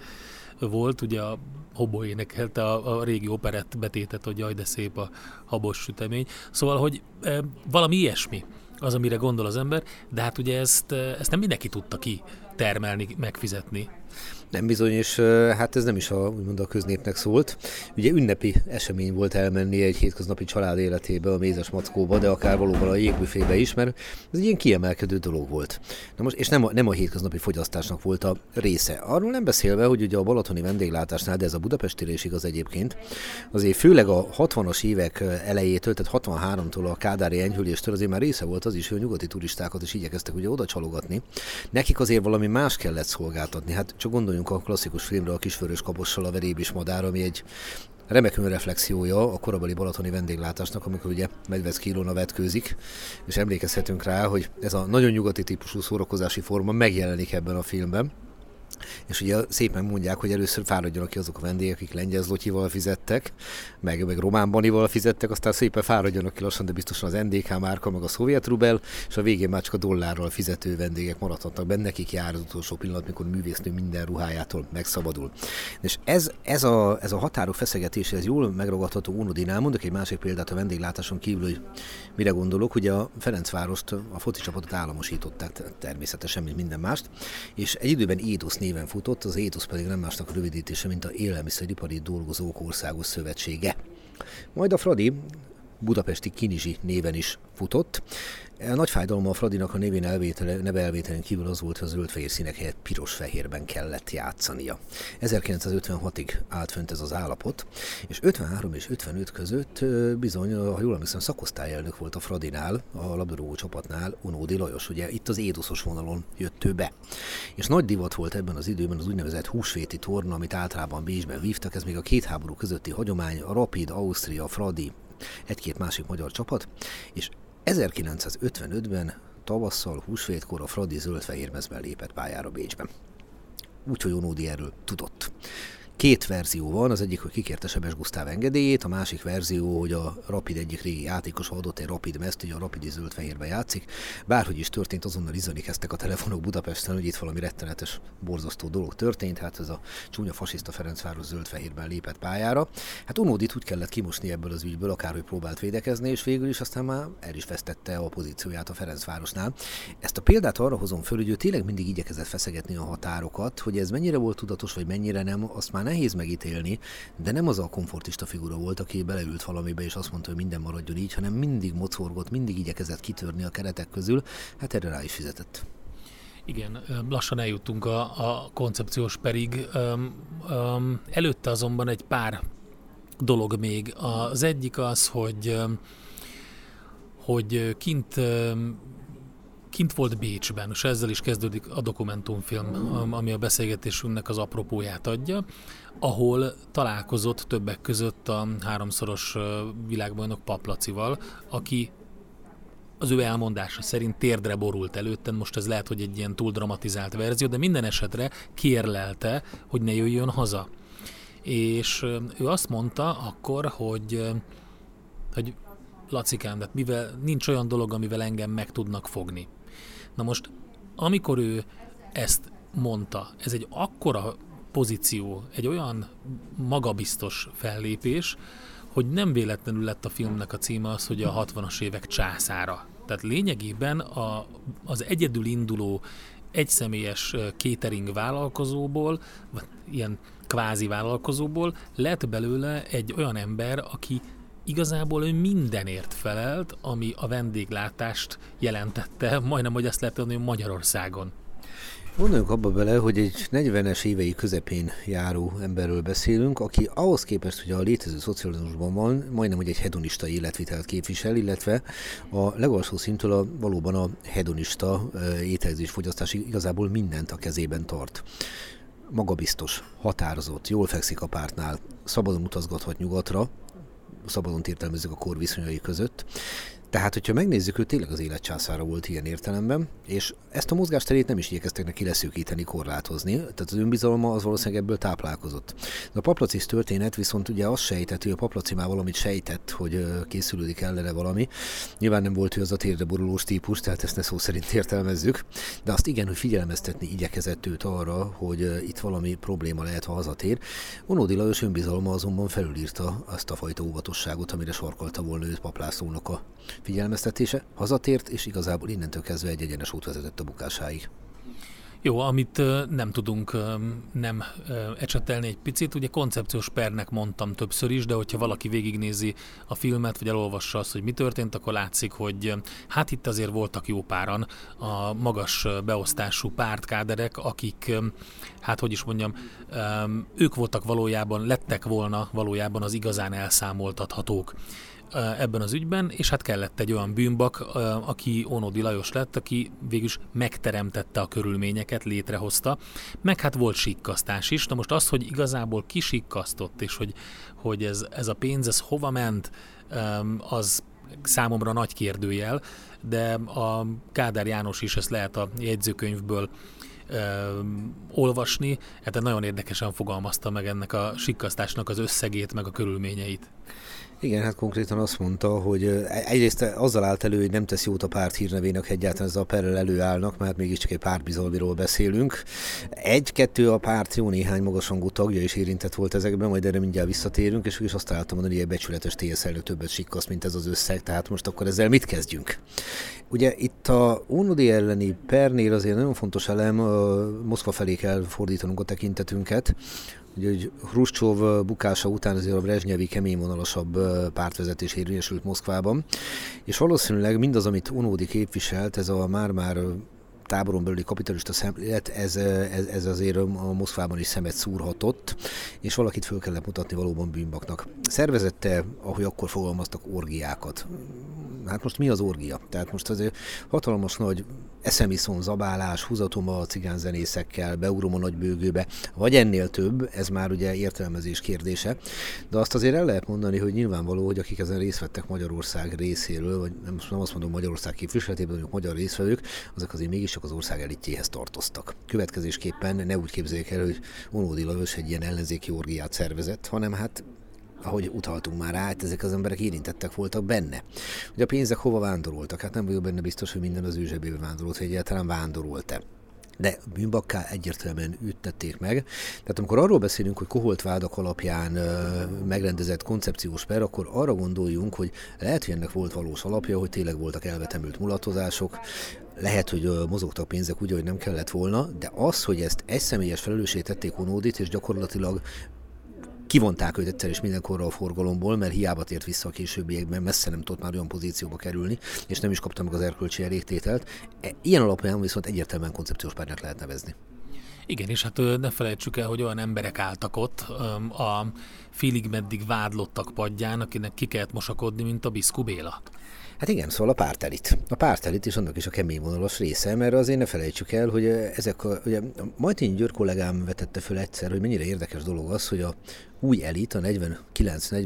[0.60, 1.38] volt, ugye a
[1.74, 5.10] Hobo énekelte a, a régi operett betétet, hogy jaj, de szép a
[5.46, 6.26] habos sütemény.
[6.52, 8.46] Szóval, hogy e, valami ilyesmi
[8.78, 12.22] az, amire gondol az ember, de hát ugye ezt, ezt nem mindenki tudta ki
[12.56, 13.90] termelni, megfizetni.
[14.50, 15.16] Nem bizony, és
[15.58, 17.58] hát ez nem is a, úgymond a köznépnek szólt.
[17.98, 22.88] Ugye ünnepi esemény volt elmenni egy hétköznapi család életébe, a mézes mackóba, de akár valóban
[22.88, 23.98] a jégbüfébe is, mert
[24.32, 25.80] ez egy ilyen kiemelkedő dolog volt.
[26.18, 28.94] Na most, és nem a, nem a hétköznapi fogyasztásnak volt a része.
[28.94, 32.98] Arról nem beszélve, hogy ugye a balatoni vendéglátásnál, de ez a budapestire is igaz egyébként,
[33.52, 38.66] azért főleg a 60-as évek elejétől, tehát 63-tól a kádári enyhüléstől azért már része volt
[38.66, 41.22] az is, hogy a nyugati turistákat is igyekeztek ugye oda csalogatni.
[41.70, 43.72] Nekik azért valami más kellett szolgáltatni.
[43.72, 47.44] Hát csak gondoljunk a klasszikus filmre a kisfőrös kapossal a verébis madár, ami egy
[48.08, 52.76] remek önreflexiója a korabeli balatoni vendéglátásnak, amikor ugye Medvecki Ilona vetkőzik,
[53.26, 58.12] és emlékezhetünk rá, hogy ez a nagyon nyugati típusú szórakozási forma megjelenik ebben a filmben.
[59.08, 63.34] És ugye szépen mondják, hogy először fáradjanak ki azok a vendégek, akik lengyel zlotyival fizettek,
[63.80, 67.90] meg, meg román banival fizettek, aztán szépen fáradjanak ki lassan, de biztosan az NDK márka,
[67.90, 71.82] meg a szovjet rubel, és a végén már csak a dollárral fizető vendégek maradhatnak benne,
[71.82, 75.32] nekik jár az utolsó pillanat, mikor művésznő minden ruhájától megszabadul.
[75.82, 79.60] És ez, ez, a, ez a határok feszegetése, ez jól megragadható Unodinál.
[79.60, 81.62] Mondok egy másik példát a vendéglátáson kívül, hogy
[82.16, 87.10] mire gondolok, hogy a Ferencvárost, a foci csapatot államosították természetesen, mint minden mást,
[87.56, 92.00] és egy időben Édosz néven futott, az étusz pedig nem másnak rövidítése, mint a Élelmiszeripari
[92.00, 93.76] Dolgozók Országos Szövetsége.
[94.54, 95.14] Majd a Fradi
[95.80, 98.02] budapesti Kinizsi néven is futott.
[98.62, 101.92] A nagy fájdalma a Fradinak a névén elvétele, neve elvételen kívül az volt, hogy a
[101.92, 104.80] zöld-fehér színek helyett piros-fehérben kellett játszania.
[105.22, 107.68] 1956-ig állt fönt ez az állapot,
[108.08, 109.86] és 53 és 55 között
[110.18, 115.28] bizony, ha jól emlékszem, szakosztályelnök volt a Fradinál, a labdarúgó csapatnál, Unódi Lajos, ugye itt
[115.28, 116.92] az éduszos vonalon jött ő be.
[117.56, 121.76] És nagy divat volt ebben az időben az úgynevezett húsvéti torna, amit általában Bécsben vívtak,
[121.76, 124.92] ez még a két háború közötti hagyomány, a Rapid, Ausztria, Fradi,
[125.46, 126.68] egy-két másik magyar csapat,
[127.14, 127.30] és
[127.66, 132.90] 1955-ben tavasszal, húsvétkor a Fradi zöld-fehér mezben lépett pályára Bécsben.
[133.88, 135.32] Úgyhogy Onódi erről tudott.
[136.00, 140.18] Két verzió van, az egyik, hogy kikérte Sebes Gusztáv engedélyét, a másik verzió, hogy a
[140.28, 143.86] Rapid egyik régi játékos adott egy Rapid mezt, hogy a Rapid zöld-fehérbe játszik.
[144.26, 148.96] Bárhogy is történt, azonnal izolni kezdtek a telefonok Budapesten, hogy itt valami rettenetes, borzasztó dolog
[148.96, 152.68] történt, hát ez a csúnya fasiszta Ferencváros zöld-fehérben lépett pályára.
[153.06, 156.86] Hát Unódit úgy kellett kimosni ebből az ügyből, akárhogy próbált védekezni, és végül is aztán
[156.86, 159.54] már el is vesztette a pozícióját a Ferencvárosnál.
[160.00, 163.78] Ezt a példát arra hozom föl, hogy ő tényleg mindig igyekezett feszegetni a határokat, hogy
[163.78, 166.80] ez mennyire volt tudatos, vagy mennyire nem, azt már nehéz megítélni,
[167.16, 170.62] de nem az a komfortista figura volt, aki beleült valamibe és azt mondta, hogy minden
[170.62, 174.24] maradjon így, hanem mindig mocorgott, mindig igyekezett kitörni a keretek közül,
[174.58, 175.66] hát erre rá is fizetett.
[176.46, 179.68] Igen, lassan eljutunk a, a koncepciós perig.
[179.76, 180.14] Um,
[180.50, 182.42] um, előtte azonban egy pár
[183.20, 183.94] dolog még.
[183.98, 185.58] Az egyik az, hogy
[187.16, 188.16] hogy kint
[189.70, 195.46] kint volt Bécsben, és ezzel is kezdődik a dokumentumfilm, ami a beszélgetésünknek az apropóját adja,
[196.00, 199.36] ahol találkozott többek között a háromszoros
[199.88, 201.92] világbajnok Paplacival, aki
[202.98, 207.14] az ő elmondása szerint térdre borult előtten, most ez lehet, hogy egy ilyen túl dramatizált
[207.14, 210.70] verzió, de minden esetre kérlelte, hogy ne jöjjön haza.
[211.42, 212.06] És
[212.40, 214.32] ő azt mondta akkor, hogy,
[215.34, 215.54] hogy
[216.10, 219.48] Lacikám, de mivel nincs olyan dolog, amivel engem meg tudnak fogni.
[220.20, 220.50] Na most,
[220.96, 221.64] amikor ő
[222.12, 224.36] ezt mondta, ez egy akkora
[224.72, 226.08] pozíció, egy olyan
[226.56, 228.38] magabiztos fellépés,
[228.88, 232.88] hogy nem véletlenül lett a filmnek a címe az, hogy a 60-as évek császára.
[233.06, 234.46] Tehát lényegében a,
[234.86, 236.02] az egyedül induló
[236.52, 244.22] egyszemélyes catering vállalkozóból, vagy ilyen kvázi vállalkozóból lett belőle egy olyan ember, aki
[244.70, 251.32] igazából ő mindenért felelt, ami a vendéglátást jelentette, majdnem, hogy azt lehet mondani, Magyarországon.
[252.18, 257.72] Gondoljunk abba bele, hogy egy 40-es évei közepén járó emberről beszélünk, aki ahhoz képest, hogy
[257.72, 261.82] a létező szocializmusban van, majdnem, hogy egy hedonista életvitelt képvisel, illetve
[262.30, 265.10] a legalsó szintől a, valóban a hedonista
[265.44, 268.24] ételzés fogyasztás igazából mindent a kezében tart
[269.10, 273.50] magabiztos, határozott, jól fekszik a pártnál, szabadon utazgathat nyugatra,
[274.26, 276.26] szabadon értelmezzük a kor viszonyai között,
[276.90, 281.38] tehát, hogyha megnézzük, ő tényleg az életcsászára volt ilyen értelemben, és ezt a mozgásterét nem
[281.38, 285.74] is igyekeztek neki leszűkíteni, korlátozni, tehát az önbizalma az valószínűleg ebből táplálkozott.
[286.12, 290.06] De a paplacis történet viszont ugye azt sejtett, hogy a paplaci már valamit sejtett, hogy
[290.28, 291.48] készülődik ellene valami.
[292.00, 295.46] Nyilván nem volt ő az a térdeborulós típus, tehát ezt ne szó szerint értelmezzük,
[295.84, 300.60] de azt igen, hogy figyelmeztetni igyekezett őt arra, hogy itt valami probléma lehet, ha hazatér.
[301.06, 306.42] Onódi Lajos önbizalma azonban felülírta azt a fajta óvatosságot, amire sarkalta volna őt paplászónak a
[306.82, 311.10] figyelmeztetése, hazatért, és igazából innentől kezdve egy egyenes út vezetett a bukásáig.
[312.02, 313.58] Jó, amit nem tudunk
[314.12, 314.44] nem
[315.00, 319.34] ecsetelni egy picit, ugye koncepciós pernek mondtam többször is, de hogyha valaki végignézi
[319.68, 322.54] a filmet, vagy elolvassa azt, hogy mi történt, akkor látszik, hogy
[322.88, 327.92] hát itt azért voltak jó páran a magas beosztású pártkáderek, akik,
[328.60, 329.34] hát hogy is mondjam,
[330.36, 334.54] ők voltak valójában, lettek volna valójában az igazán elszámoltathatók
[335.14, 337.60] ebben az ügyben, és hát kellett egy olyan bűnbak,
[338.06, 342.78] aki Onodi Lajos lett, aki végülis megteremtette a körülményeket, létrehozta,
[343.22, 344.66] meg hát volt sikkasztás is.
[344.66, 347.14] Na most az, hogy igazából kisikkasztott, és hogy,
[347.56, 349.52] hogy ez, ez a pénz, ez hova ment,
[350.50, 350.84] az
[351.22, 352.62] számomra nagy kérdőjel,
[353.02, 356.50] de a Kádár János is ezt lehet a jegyzőkönyvből
[357.08, 357.60] ö,
[358.12, 363.50] olvasni, hát nagyon érdekesen fogalmazta meg ennek a sikkasztásnak az összegét, meg a körülményeit.
[364.22, 368.08] Igen, hát konkrétan azt mondta, hogy egyrészt azzal állt elő, hogy nem tesz jót a
[368.08, 372.44] párt hírnevének egyáltalán ezzel a perrel előállnak, mert mégiscsak egy pártbizalmiról beszélünk.
[372.90, 377.66] Egy-kettő a párt jó néhány magasrangú tagja is érintett volt ezekben, majd erre mindjárt visszatérünk,
[377.66, 380.68] és is azt találtam mondani, hogy egy becsületes TSZ elő többet sikkasz, mint ez az
[380.68, 382.58] összeg, tehát most akkor ezzel mit kezdjünk?
[383.28, 386.76] Ugye itt a Unodi elleni pernél azért nagyon fontos elem,
[387.46, 389.76] Moszkva felé kell fordítanunk a tekintetünket,
[390.38, 393.98] Ugye, hogy Hruscsov bukása után azért a Brezsnyevi keményvonalasabb
[394.34, 396.06] pártvezetés érvényesült Moszkvában,
[396.64, 399.78] és valószínűleg mindaz, amit Unódi képviselt, ez a már-már
[400.50, 405.36] táboron belüli kapitalista szemlélet, ez, ez, ez azért a Moszkvában is szemet szúrhatott,
[405.80, 407.88] és valakit föl kellett mutatni valóban bűnbaknak.
[408.02, 410.86] Szervezette, ahogy akkor fogalmaztak, orgiákat.
[411.66, 412.60] Hát most mi az orgia?
[412.70, 413.38] Tehát most azért
[413.68, 414.46] hatalmas nagy
[414.82, 421.40] eszemiszon, zabálás, húzatom a cigánzenészekkel, beugrom a nagybőgőbe, vagy ennél több, ez már ugye értelmezés
[421.40, 421.98] kérdése,
[422.50, 426.60] de azt azért el lehet mondani, hogy nyilvánvaló, hogy akik ezen részt vettek Magyarország részéről,
[426.60, 429.42] vagy nem, nem azt mondom Magyarország képviseletében, hanem magyar részvevők,
[429.76, 431.96] azok azért mégiscsak az ország elitjéhez tartoztak.
[432.08, 434.00] Következésképpen ne úgy képzeljék el, hogy
[434.32, 437.24] Onódi Lajos egy ilyen ellenzéki orgiát szervezett, hanem hát
[437.82, 440.84] ahogy utaltunk már rá, hát ezek az emberek érintettek voltak benne.
[441.34, 442.62] Ugye a pénzek hova vándoroltak?
[442.62, 446.02] Hát nem vagyok benne biztos, hogy minden az ő zsebébe vándorolt, hogy egyáltalán vándorolt-e
[446.60, 449.06] de bűnbakká egyértelműen üttették meg.
[449.40, 454.96] Tehát amikor arról beszélünk, hogy koholt vádak alapján ö, megrendezett koncepciós per, akkor arra gondoljunk,
[454.96, 458.80] hogy lehet, hogy ennek volt valós alapja, hogy tényleg voltak elvetemült mulatozások,
[459.38, 463.42] lehet, hogy mozogtak pénzek úgy, hogy nem kellett volna, de az, hogy ezt egy személyes
[463.42, 465.42] felelőssé tették Onódit, és gyakorlatilag
[466.50, 470.62] kivonták őt egyszer és mindenkorra a forgalomból, mert hiába tért vissza a későbbiekben, messze nem
[470.62, 474.10] tudott már olyan pozícióba kerülni, és nem is kapta meg az erkölcsi elégtételt.
[474.42, 477.16] E, ilyen alapján viszont egyértelműen koncepciós párnak lehet nevezni.
[477.86, 480.60] Igen, és hát ne felejtsük el, hogy olyan emberek álltak ott
[481.18, 481.46] a
[481.90, 486.02] félig meddig vádlottak padján, akinek ki kellett mosakodni, mint a Biszku Béla.
[486.60, 487.78] Hát igen, szóval a pártelit.
[487.90, 491.26] A pártelit és annak is a kemény vonalas része, mert azért ne felejtsük el, hogy
[491.56, 492.22] ezek a, ugye
[492.58, 495.96] Majtényi György kollégám vetette föl egyszer, hogy mennyire érdekes dolog az, hogy a
[496.40, 498.06] új elit, a 49-40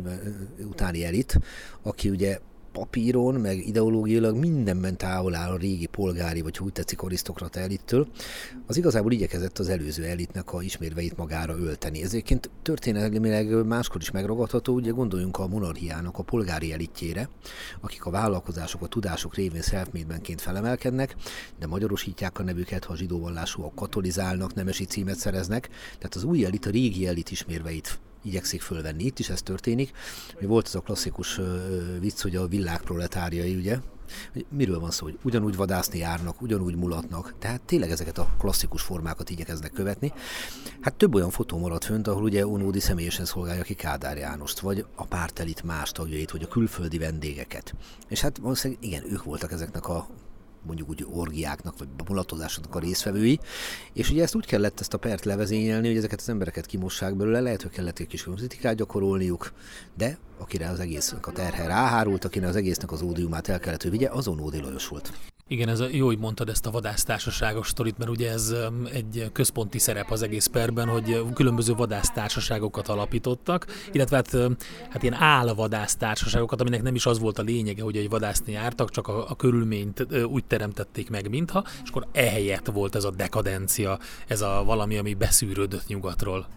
[0.69, 1.39] utáni elit,
[1.81, 2.39] aki ugye
[2.73, 8.07] papíron, meg ideológiailag mindenben távol áll a régi polgári, vagy úgy tetszik, arisztokrata elittől,
[8.67, 12.03] az igazából igyekezett az előző elitnek a ismérveit magára ölteni.
[12.03, 17.29] Ezért történelmileg máskor is megragadható, ugye gondoljunk a monarchiának a polgári elitjére,
[17.81, 19.87] akik a vállalkozások, a tudások révén self
[20.37, 21.15] felemelkednek,
[21.59, 26.65] de magyarosítják a nevüket, ha zsidó vallásúak katolizálnak, nemesi címet szereznek, tehát az új elit
[26.65, 29.03] a régi elit ismérveit igyekszik fölvenni.
[29.03, 29.91] Itt is ez történik.
[30.41, 31.39] Volt ez a klasszikus
[31.99, 33.77] vicc, hogy a világ proletáriai, ugye,
[34.49, 39.29] miről van szó, hogy ugyanúgy vadászni járnak, ugyanúgy mulatnak, tehát tényleg ezeket a klasszikus formákat
[39.29, 40.13] igyekeznek követni.
[40.81, 44.85] Hát több olyan fotó maradt fönt, ahol ugye Unódi személyesen szolgálja ki Kádár Jánost, vagy
[44.95, 47.75] a pártelit más tagjait, vagy a külföldi vendégeket.
[48.07, 50.07] És hát valószínűleg igen, ők voltak ezeknek a
[50.65, 53.39] mondjuk úgy orgiáknak, vagy mulatozásoknak a részvevői,
[53.93, 57.39] és ugye ezt úgy kellett ezt a pert levezényelni, hogy ezeket az embereket kimossák belőle,
[57.39, 59.53] lehet, hogy kellett egy kis kritikát gyakorolniuk,
[59.97, 63.91] de akire az egésznek a terhe ráhárult, akinek az egésznek az ódiumát el kellett, hogy
[63.91, 65.32] vigye, azon Ódi Lajos volt.
[65.53, 68.55] Igen, ez a, jó, hogy mondtad ezt a vadásztársaságos sztorit, mert ugye ez
[68.93, 74.37] egy központi szerep az egész perben, hogy különböző vadásztársaságokat alapítottak, illetve hát,
[74.89, 79.07] hát ilyen állvadásztársaságokat, aminek nem is az volt a lényege, hogy egy vadászni jártak, csak
[79.07, 84.41] a, a körülményt úgy teremtették meg, mintha, és akkor ehelyett volt ez a dekadencia, ez
[84.41, 86.47] a valami, ami beszűrődött nyugatról.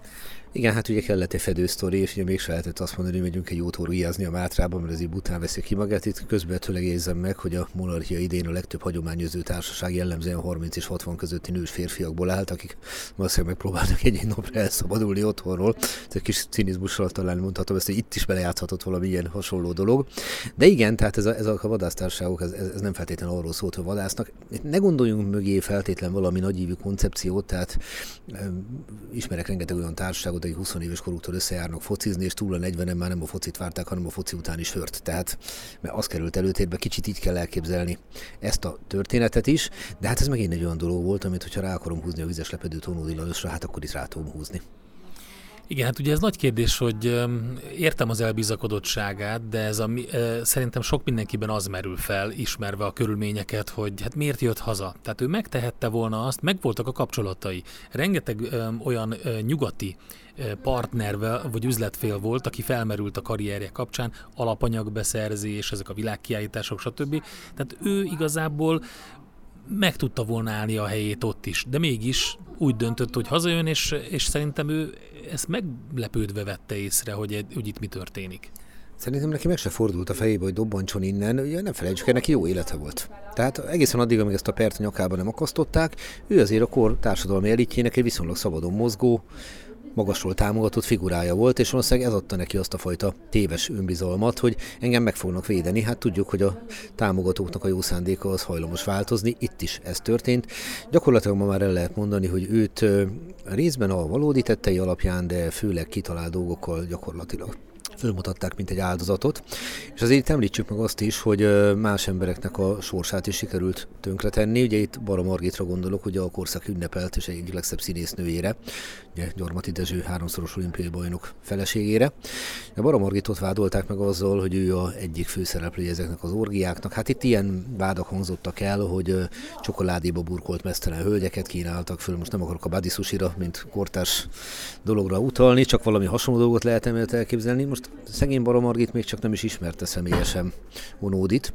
[0.57, 3.51] Igen, hát ugye kellett egy fedősztori, és ugye még se lehetett azt mondani, hogy megyünk
[3.51, 6.07] egy jót óriázni a Mátrában, mert ez így bután veszi ki magát.
[6.07, 10.87] Itt közvetőleg érzem meg, hogy a monarchia idén a legtöbb hagyományozó társaság jellemzően 30 és
[10.87, 12.77] 60 közötti nős férfiakból állt, akik
[13.17, 15.77] valószínűleg megpróbálnak egy-egy napra elszabadulni otthonról.
[15.79, 20.07] Ez egy kis cinizmussal talán mondhatom ezt, hogy itt is belejátszhatott valami ilyen hasonló dolog.
[20.55, 23.85] De igen, tehát ez a, ez a vadásztárságok, ez, ez, nem feltétlenül arról szólt, hogy
[23.85, 24.33] vadásznak.
[24.63, 27.79] Ne gondoljunk mögé feltétlen valami nagyívű koncepciót, tehát
[29.13, 33.09] ismerek rengeteg olyan társaságot, akik 20 éves koruktól összejárnak focizni, és túl a 40 már
[33.09, 35.03] nem a focit várták, hanem a foci után is hört.
[35.03, 35.39] Tehát
[35.81, 37.99] mert az került előtérbe, kicsit így kell elképzelni
[38.41, 41.75] ezt a történetet is, de hát ez megint egy olyan dolog volt, amit hogyha rá
[41.75, 44.61] akarom húzni a vizes lepedő Tónódi Lajosra, hát akkor is rá tudom húzni.
[45.69, 47.27] Igen, hát ugye ez nagy kérdés, hogy
[47.77, 49.91] értem az elbizakodottságát, de ez a,
[50.43, 54.95] szerintem sok mindenkiben az merül fel, ismerve a körülményeket, hogy hát miért jött haza.
[55.03, 57.63] Tehát ő megtehette volna azt, megvoltak a kapcsolatai.
[57.91, 58.49] Rengeteg
[58.85, 59.97] olyan nyugati
[60.63, 67.23] partnervel vagy üzletfél volt, aki felmerült a karrierje kapcsán, alapanyagbeszerzés, ezek a világkiállítások, stb.
[67.55, 68.83] Tehát ő igazából
[69.69, 73.95] meg tudta volna állni a helyét ott is, de mégis úgy döntött, hogy hazajön, és,
[74.11, 74.95] és szerintem ő
[75.33, 78.51] ezt meglepődve vette észre, hogy, hogy itt mi történik.
[78.97, 82.31] Szerintem neki meg se fordult a fejébe, hogy dobbancson innen, ugye nem felejtsük el, neki
[82.31, 83.11] jó élete volt.
[83.35, 86.97] Tehát egészen addig, amíg ezt a pert a nyakába nem akasztották, ő azért a kor
[87.01, 89.23] társadalmi elitjének egy viszonylag szabadon mozgó,
[89.97, 94.57] magasról támogatott figurája volt, és valószínűleg ez adta neki azt a fajta téves önbizalmat, hogy
[94.81, 95.83] engem meg fognak védeni.
[95.83, 96.63] Hát tudjuk, hogy a
[96.95, 100.47] támogatóknak a jó szándéka az hajlamos változni, itt is ez történt.
[100.91, 102.85] Gyakorlatilag ma már el lehet mondani, hogy őt
[103.45, 107.57] részben a valódi tettei alapján, de főleg kitalált dolgokkal gyakorlatilag
[107.99, 109.43] fölmutatták, mint egy áldozatot.
[109.95, 114.63] És azért említsük meg azt is, hogy más embereknek a sorsát is sikerült tönkretenni.
[114.63, 118.57] Ugye itt Bara Margitra gondolok, ugye a korszak ünnepelt és egyik legszebb színésznőjére,
[119.17, 122.13] ugye Gyarmati Dezső háromszoros olimpiai bajnok feleségére.
[122.77, 126.93] A Bara Margitot vádolták meg azzal, hogy ő a egyik főszereplője ezeknek az orgiáknak.
[126.93, 129.17] Hát itt ilyen vádak hangzottak el, hogy
[129.61, 132.17] csokoládéba burkolt mesztelen hölgyeket kínáltak föl.
[132.17, 132.89] Most nem akarok a body
[133.37, 134.29] mint kortárs
[134.83, 137.65] dologra utalni, csak valami hasonló dolgot lehet elképzelni.
[137.65, 140.53] Most szegény Baramargit még csak nem is ismerte személyesen
[141.01, 141.53] Onódit,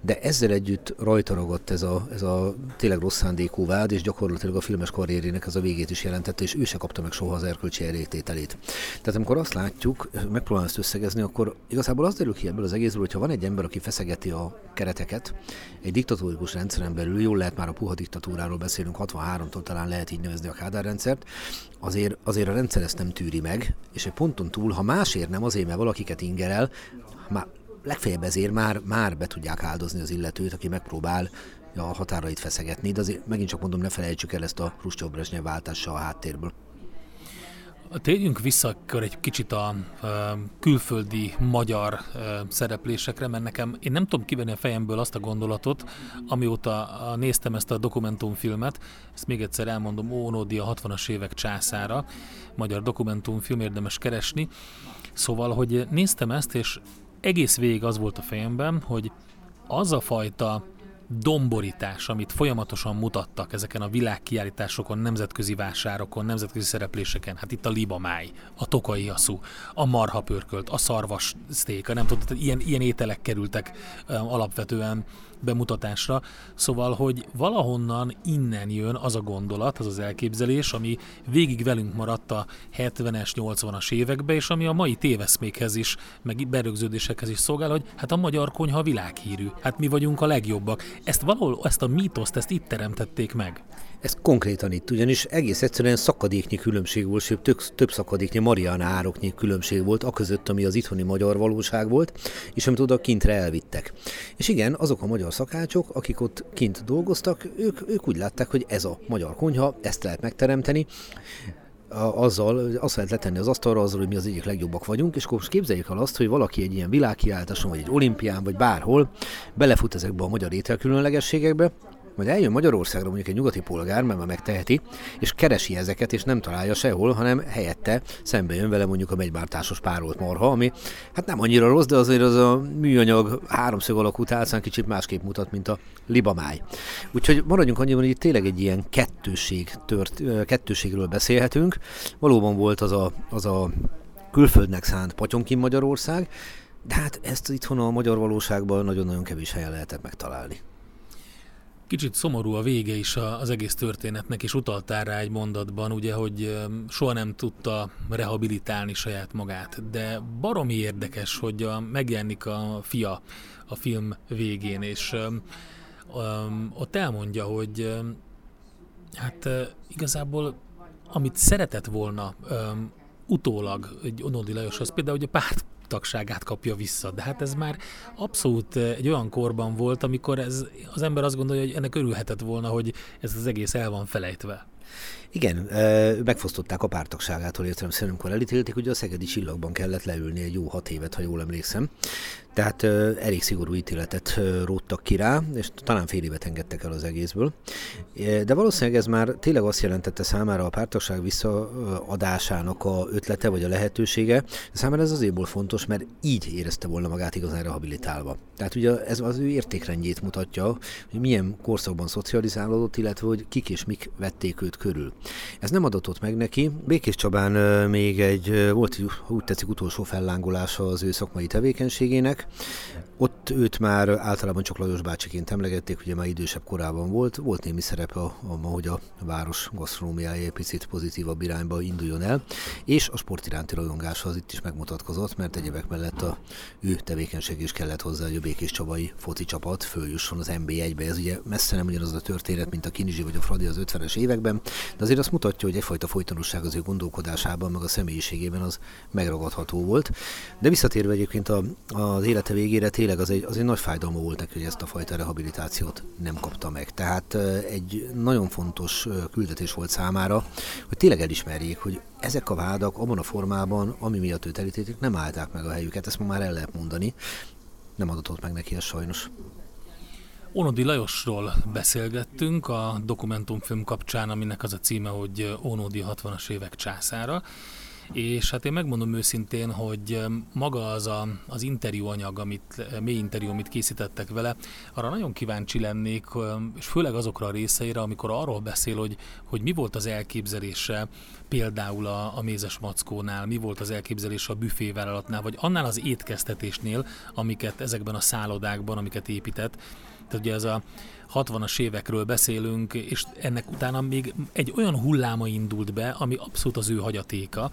[0.00, 4.56] de ezzel együtt rajta ragadt ez a, ez a tényleg rossz szándékú vád, és gyakorlatilag
[4.56, 7.42] a filmes karrierének ez a végét is jelentette, és ő se kapta meg soha az
[7.42, 8.58] erkölcsi elértételét.
[9.00, 13.00] Tehát amikor azt látjuk, megpróbálom ezt összegezni, akkor igazából az derül ki ebből az egészből,
[13.00, 15.34] hogyha van egy ember, aki feszegeti a kereteket,
[15.82, 20.20] egy diktatórikus rendszeren belül, jól lehet már a puha diktatúráról beszélünk, 63-tól talán lehet így
[20.20, 21.24] nevezni a Kádár rendszert,
[21.80, 25.44] azért, azért a rendszer ezt nem tűri meg, és egy ponton túl, ha másért nem
[25.44, 26.70] azért, mert valakiket ingerel,
[27.28, 27.46] már
[27.84, 31.30] legfeljebb ezért már, már be tudják áldozni az illetőt, aki megpróbál
[31.76, 35.94] a határait feszegetni, de azért megint csak mondom, ne felejtsük el ezt a Khrushchev váltással
[35.94, 36.52] a háttérből.
[37.92, 39.74] Térjünk vissza akkor egy kicsit a,
[40.60, 42.00] külföldi magyar
[42.48, 45.84] szereplésekre, mert nekem én nem tudom kivenni a fejemből azt a gondolatot,
[46.28, 48.80] amióta néztem ezt a dokumentumfilmet,
[49.14, 52.04] ezt még egyszer elmondom, Ónódi a 60-as évek császára,
[52.56, 54.48] magyar dokumentumfilm érdemes keresni.
[55.12, 56.80] Szóval, hogy néztem ezt, és
[57.20, 59.12] egész végig az volt a fejemben, hogy
[59.66, 60.64] az a fajta
[61.08, 68.30] domborítás, amit folyamatosan mutattak ezeken a világkiállításokon, nemzetközi vásárokon, nemzetközi szerepléseken, hát itt a libamáj,
[68.56, 69.40] a tokai aszú,
[69.74, 73.72] a marha pörkölt, a szarvas szték, nem tudod, ilyen, ilyen ételek kerültek
[74.08, 75.04] um, alapvetően
[75.40, 76.22] bemutatásra.
[76.54, 80.96] Szóval, hogy valahonnan innen jön az a gondolat, az az elképzelés, ami
[81.30, 87.28] végig velünk maradt a 70-es, 80-as években, és ami a mai téveszmékhez is, meg berögződésekhez
[87.28, 89.48] is szolgál, hogy hát a magyar konyha világhírű.
[89.60, 90.82] Hát mi vagyunk a legjobbak.
[91.04, 93.62] Ezt valahol, ezt a mítoszt, ezt itt teremtették meg.
[94.04, 99.34] Ez konkrétan itt, ugyanis egész egyszerűen szakadéknyi különbség volt, sőt több, több szakadéknyi Mariana ároknyi
[99.34, 102.12] különbség volt, aközött, ami az itthoni magyar valóság volt,
[102.54, 103.92] és amit oda kintre elvittek.
[104.36, 108.64] És igen, azok a magyar szakácsok, akik ott kint dolgoztak, ők, ők úgy látták, hogy
[108.68, 110.86] ez a magyar konyha, ezt lehet megteremteni,
[112.14, 115.38] azzal, azt lehet letenni az asztalra azzal, hogy mi az egyik legjobbak vagyunk, és akkor
[115.38, 119.10] most képzeljük el azt, hogy valaki egy ilyen világkiáltáson, vagy egy olimpián, vagy bárhol
[119.54, 121.72] belefut ezekbe a magyar ételkülönlegességekbe,
[122.16, 124.80] majd eljön Magyarországra mondjuk egy nyugati polgár, mert már megteheti,
[125.18, 129.80] és keresi ezeket, és nem találja sehol, hanem helyette szembe jön vele mondjuk a megybártásos
[129.80, 130.72] párolt marha, ami
[131.14, 135.50] hát nem annyira rossz, de azért az a műanyag háromszög alakú tálcán kicsit másképp mutat,
[135.50, 136.60] mint a libamáj.
[137.12, 141.76] Úgyhogy maradjunk annyiban, hogy itt tényleg egy ilyen kettőség tört, kettőségről beszélhetünk.
[142.18, 143.70] Valóban volt az a, az a
[144.32, 146.28] külföldnek szánt Patyonkin Magyarország,
[146.86, 150.60] de hát ezt itthon a magyar valóságban nagyon-nagyon kevés helyen lehetett megtalálni.
[151.86, 156.56] Kicsit szomorú a vége is az egész történetnek, és utaltál rá egy mondatban, ugye, hogy
[156.88, 163.22] soha nem tudta rehabilitálni saját magát, de baromi érdekes, hogy a, megjelenik a fia
[163.66, 167.98] a film végén, és um, ott elmondja, hogy
[169.12, 169.48] hát
[169.88, 170.54] igazából
[171.08, 172.92] amit szeretett volna um,
[173.26, 175.64] utólag egy Onodi Lajos, az például, hogy a párt
[175.94, 177.10] tagságát kapja vissza.
[177.10, 177.78] De hát ez már
[178.16, 180.64] abszolút eh, egy olyan korban volt, amikor ez,
[180.94, 184.66] az ember azt gondolja, hogy ennek örülhetett volna, hogy ez az egész el van felejtve.
[185.30, 185.56] Igen,
[186.24, 190.90] megfosztották a pártagságától értelemszerűen, amikor elítélték, hogy a Szegedi Csillagban kellett leülni egy jó hat
[190.90, 191.88] évet, ha jól emlékszem.
[192.52, 192.82] Tehát
[193.22, 197.52] elég szigorú ítéletet róttak ki rá, és talán fél évet engedtek el az egészből.
[198.44, 203.68] De valószínűleg ez már tényleg azt jelentette számára a pártagság visszaadásának a ötlete vagy a
[203.68, 204.44] lehetősége.
[204.72, 208.36] Számára ez azért fontos, mert így érezte volna magát igazán rehabilitálva.
[208.56, 210.78] Tehát ugye ez az ő értékrendjét mutatja,
[211.10, 215.12] hogy milyen korszakban szocializálódott, illetve hogy kik és mik vették őt körül.
[215.60, 216.70] Ez nem adatott meg neki.
[216.86, 217.52] Békés Csabán
[217.90, 222.46] még egy, volt úgy tetszik utolsó fellángolása az ő szakmai tevékenységének.
[223.16, 227.36] Ott őt már általában csak Lajos bácsiként emlegették, ugye már idősebb korában volt.
[227.36, 228.20] Volt némi szerepe,
[228.62, 232.42] hogy a város gasztronómiája egy picit pozitívabb irányba induljon el,
[232.84, 236.38] és a sport iránti rajongása az itt is megmutatkozott, mert egyebek mellett a
[236.80, 241.04] ő tevékenység is kellett hozzá, hogy a Békés Csabai foci csapat följusson az NB1-be.
[241.04, 244.16] Ez ugye messze nem ugyanaz a történet, mint a Kinizsi vagy a Fradi az 50-es
[244.16, 244.60] években,
[244.96, 248.78] de azért azt mutatja, hogy egyfajta folytonosság az ő gondolkodásában, meg a személyiségében az
[249.10, 250.10] megragadható volt.
[250.58, 254.38] De visszatérve egyébként a, az élete végére, tényleg az egy, az egy nagy fájdalma volt
[254.38, 256.90] neki, hogy ezt a fajta rehabilitációt nem kapta meg.
[256.90, 257.34] Tehát
[257.70, 260.44] egy nagyon fontos küldetés volt számára,
[260.88, 265.16] hogy tényleg elismerjék, hogy ezek a vádak abban a formában, ami miatt őt elítélték, nem
[265.16, 266.06] állták meg a helyüket.
[266.06, 267.14] Ezt már el lehet mondani.
[267.96, 269.30] Nem adatott meg neki ez sajnos.
[270.56, 277.42] Onodi Lajosról beszélgettünk a dokumentumfilm kapcsán, aminek az a címe, hogy Onodi 60-as évek császára.
[278.12, 280.20] És hát én megmondom őszintén, hogy
[280.52, 284.56] maga az a, az interjú anyag, amit, mély interjú, amit készítettek vele,
[284.94, 286.24] arra nagyon kíváncsi lennék,
[286.76, 291.08] és főleg azokra a részeire, amikor arról beszél, hogy, hogy mi volt az elképzelése
[291.48, 297.06] például a, a mézes mackónál, mi volt az elképzelése a büfévállalatnál, vagy annál az étkeztetésnél,
[297.34, 299.76] amiket ezekben a szállodákban, amiket épített,
[300.28, 300.82] tehát ugye ez a
[301.34, 306.90] 60-as évekről beszélünk, és ennek utána még egy olyan hulláma indult be, ami abszolút az
[306.90, 307.70] ő hagyatéka,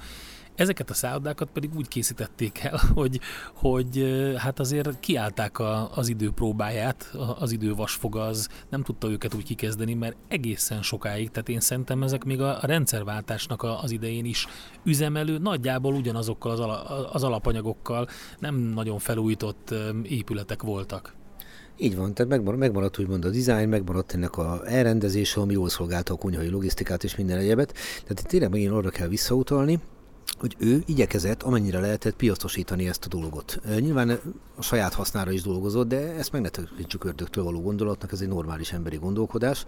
[0.56, 3.20] Ezeket a szállodákat pedig úgy készítették el, hogy,
[3.54, 4.06] hogy
[4.38, 9.44] hát azért kiállták a, az idő próbáját, az idő vasfoga az nem tudta őket úgy
[9.44, 14.48] kikezdeni, mert egészen sokáig, tehát én szerintem ezek még a rendszerváltásnak az idején is
[14.84, 18.08] üzemelő, nagyjából ugyanazokkal az, ala, az alapanyagokkal
[18.40, 19.74] nem nagyon felújított
[20.04, 21.14] épületek voltak.
[21.84, 26.14] Így van, tehát megmaradt, megmaradt úgymond a dizájn, megmaradt ennek a elrendezése, ami jól szolgálta
[26.14, 27.74] a kunyhai logisztikát és minden egyebet.
[28.08, 29.80] Tehát tényleg megint arra kell visszautalni,
[30.42, 33.60] hogy ő igyekezett amennyire lehetett piacosítani ezt a dolgot.
[33.80, 34.20] Nyilván
[34.56, 38.28] a saját hasznára is dolgozott, de ezt meg ne tekintsük ördögtől való gondolatnak, ez egy
[38.28, 39.66] normális emberi gondolkodás,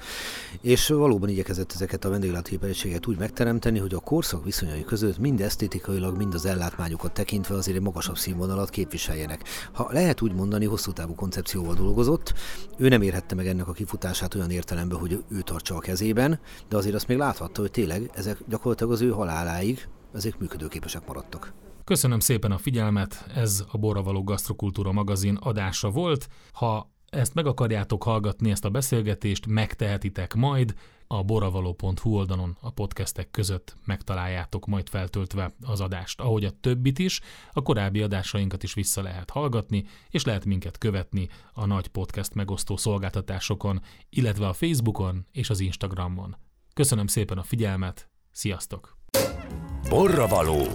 [0.62, 6.18] és valóban igyekezett ezeket a vendéglátóépületséget úgy megteremteni, hogy a korszak viszonyai között mind esztétikailag,
[6.18, 9.44] mind az ellátmányokat tekintve azért egy magasabb színvonalat képviseljenek.
[9.72, 12.34] Ha lehet úgy mondani, hosszú távú koncepcióval dolgozott,
[12.78, 16.78] ő nem érhette meg ennek a kifutását olyan értelemben, hogy ő tartsa a kezében, de
[16.78, 21.54] azért azt még láthatta, hogy tényleg ezek gyakorlatilag az ő haláláig ezek működőképesek maradtak.
[21.84, 26.28] Köszönöm szépen a figyelmet, ez a Borravaló Gasztrokultúra magazin adása volt.
[26.52, 30.74] Ha ezt meg akarjátok hallgatni, ezt a beszélgetést, megtehetitek majd,
[31.08, 36.20] a boravaló.hu oldalon a podcastek között megtaláljátok majd feltöltve az adást.
[36.20, 41.28] Ahogy a többit is, a korábbi adásainkat is vissza lehet hallgatni, és lehet minket követni
[41.54, 46.36] a nagy podcast megosztó szolgáltatásokon, illetve a Facebookon és az Instagramon.
[46.74, 49.03] Köszönöm szépen a figyelmet, sziasztok!
[49.94, 50.68] Borravaló.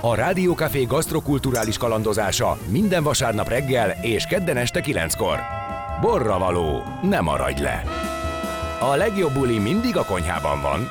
[0.00, 5.38] A Rádiókafé gasztrokulturális kalandozása minden vasárnap reggel és kedden este kilenckor.
[6.00, 6.82] Borravaló.
[7.02, 7.82] Ne maradj le!
[8.80, 10.88] A legjobb buli mindig a konyhában van.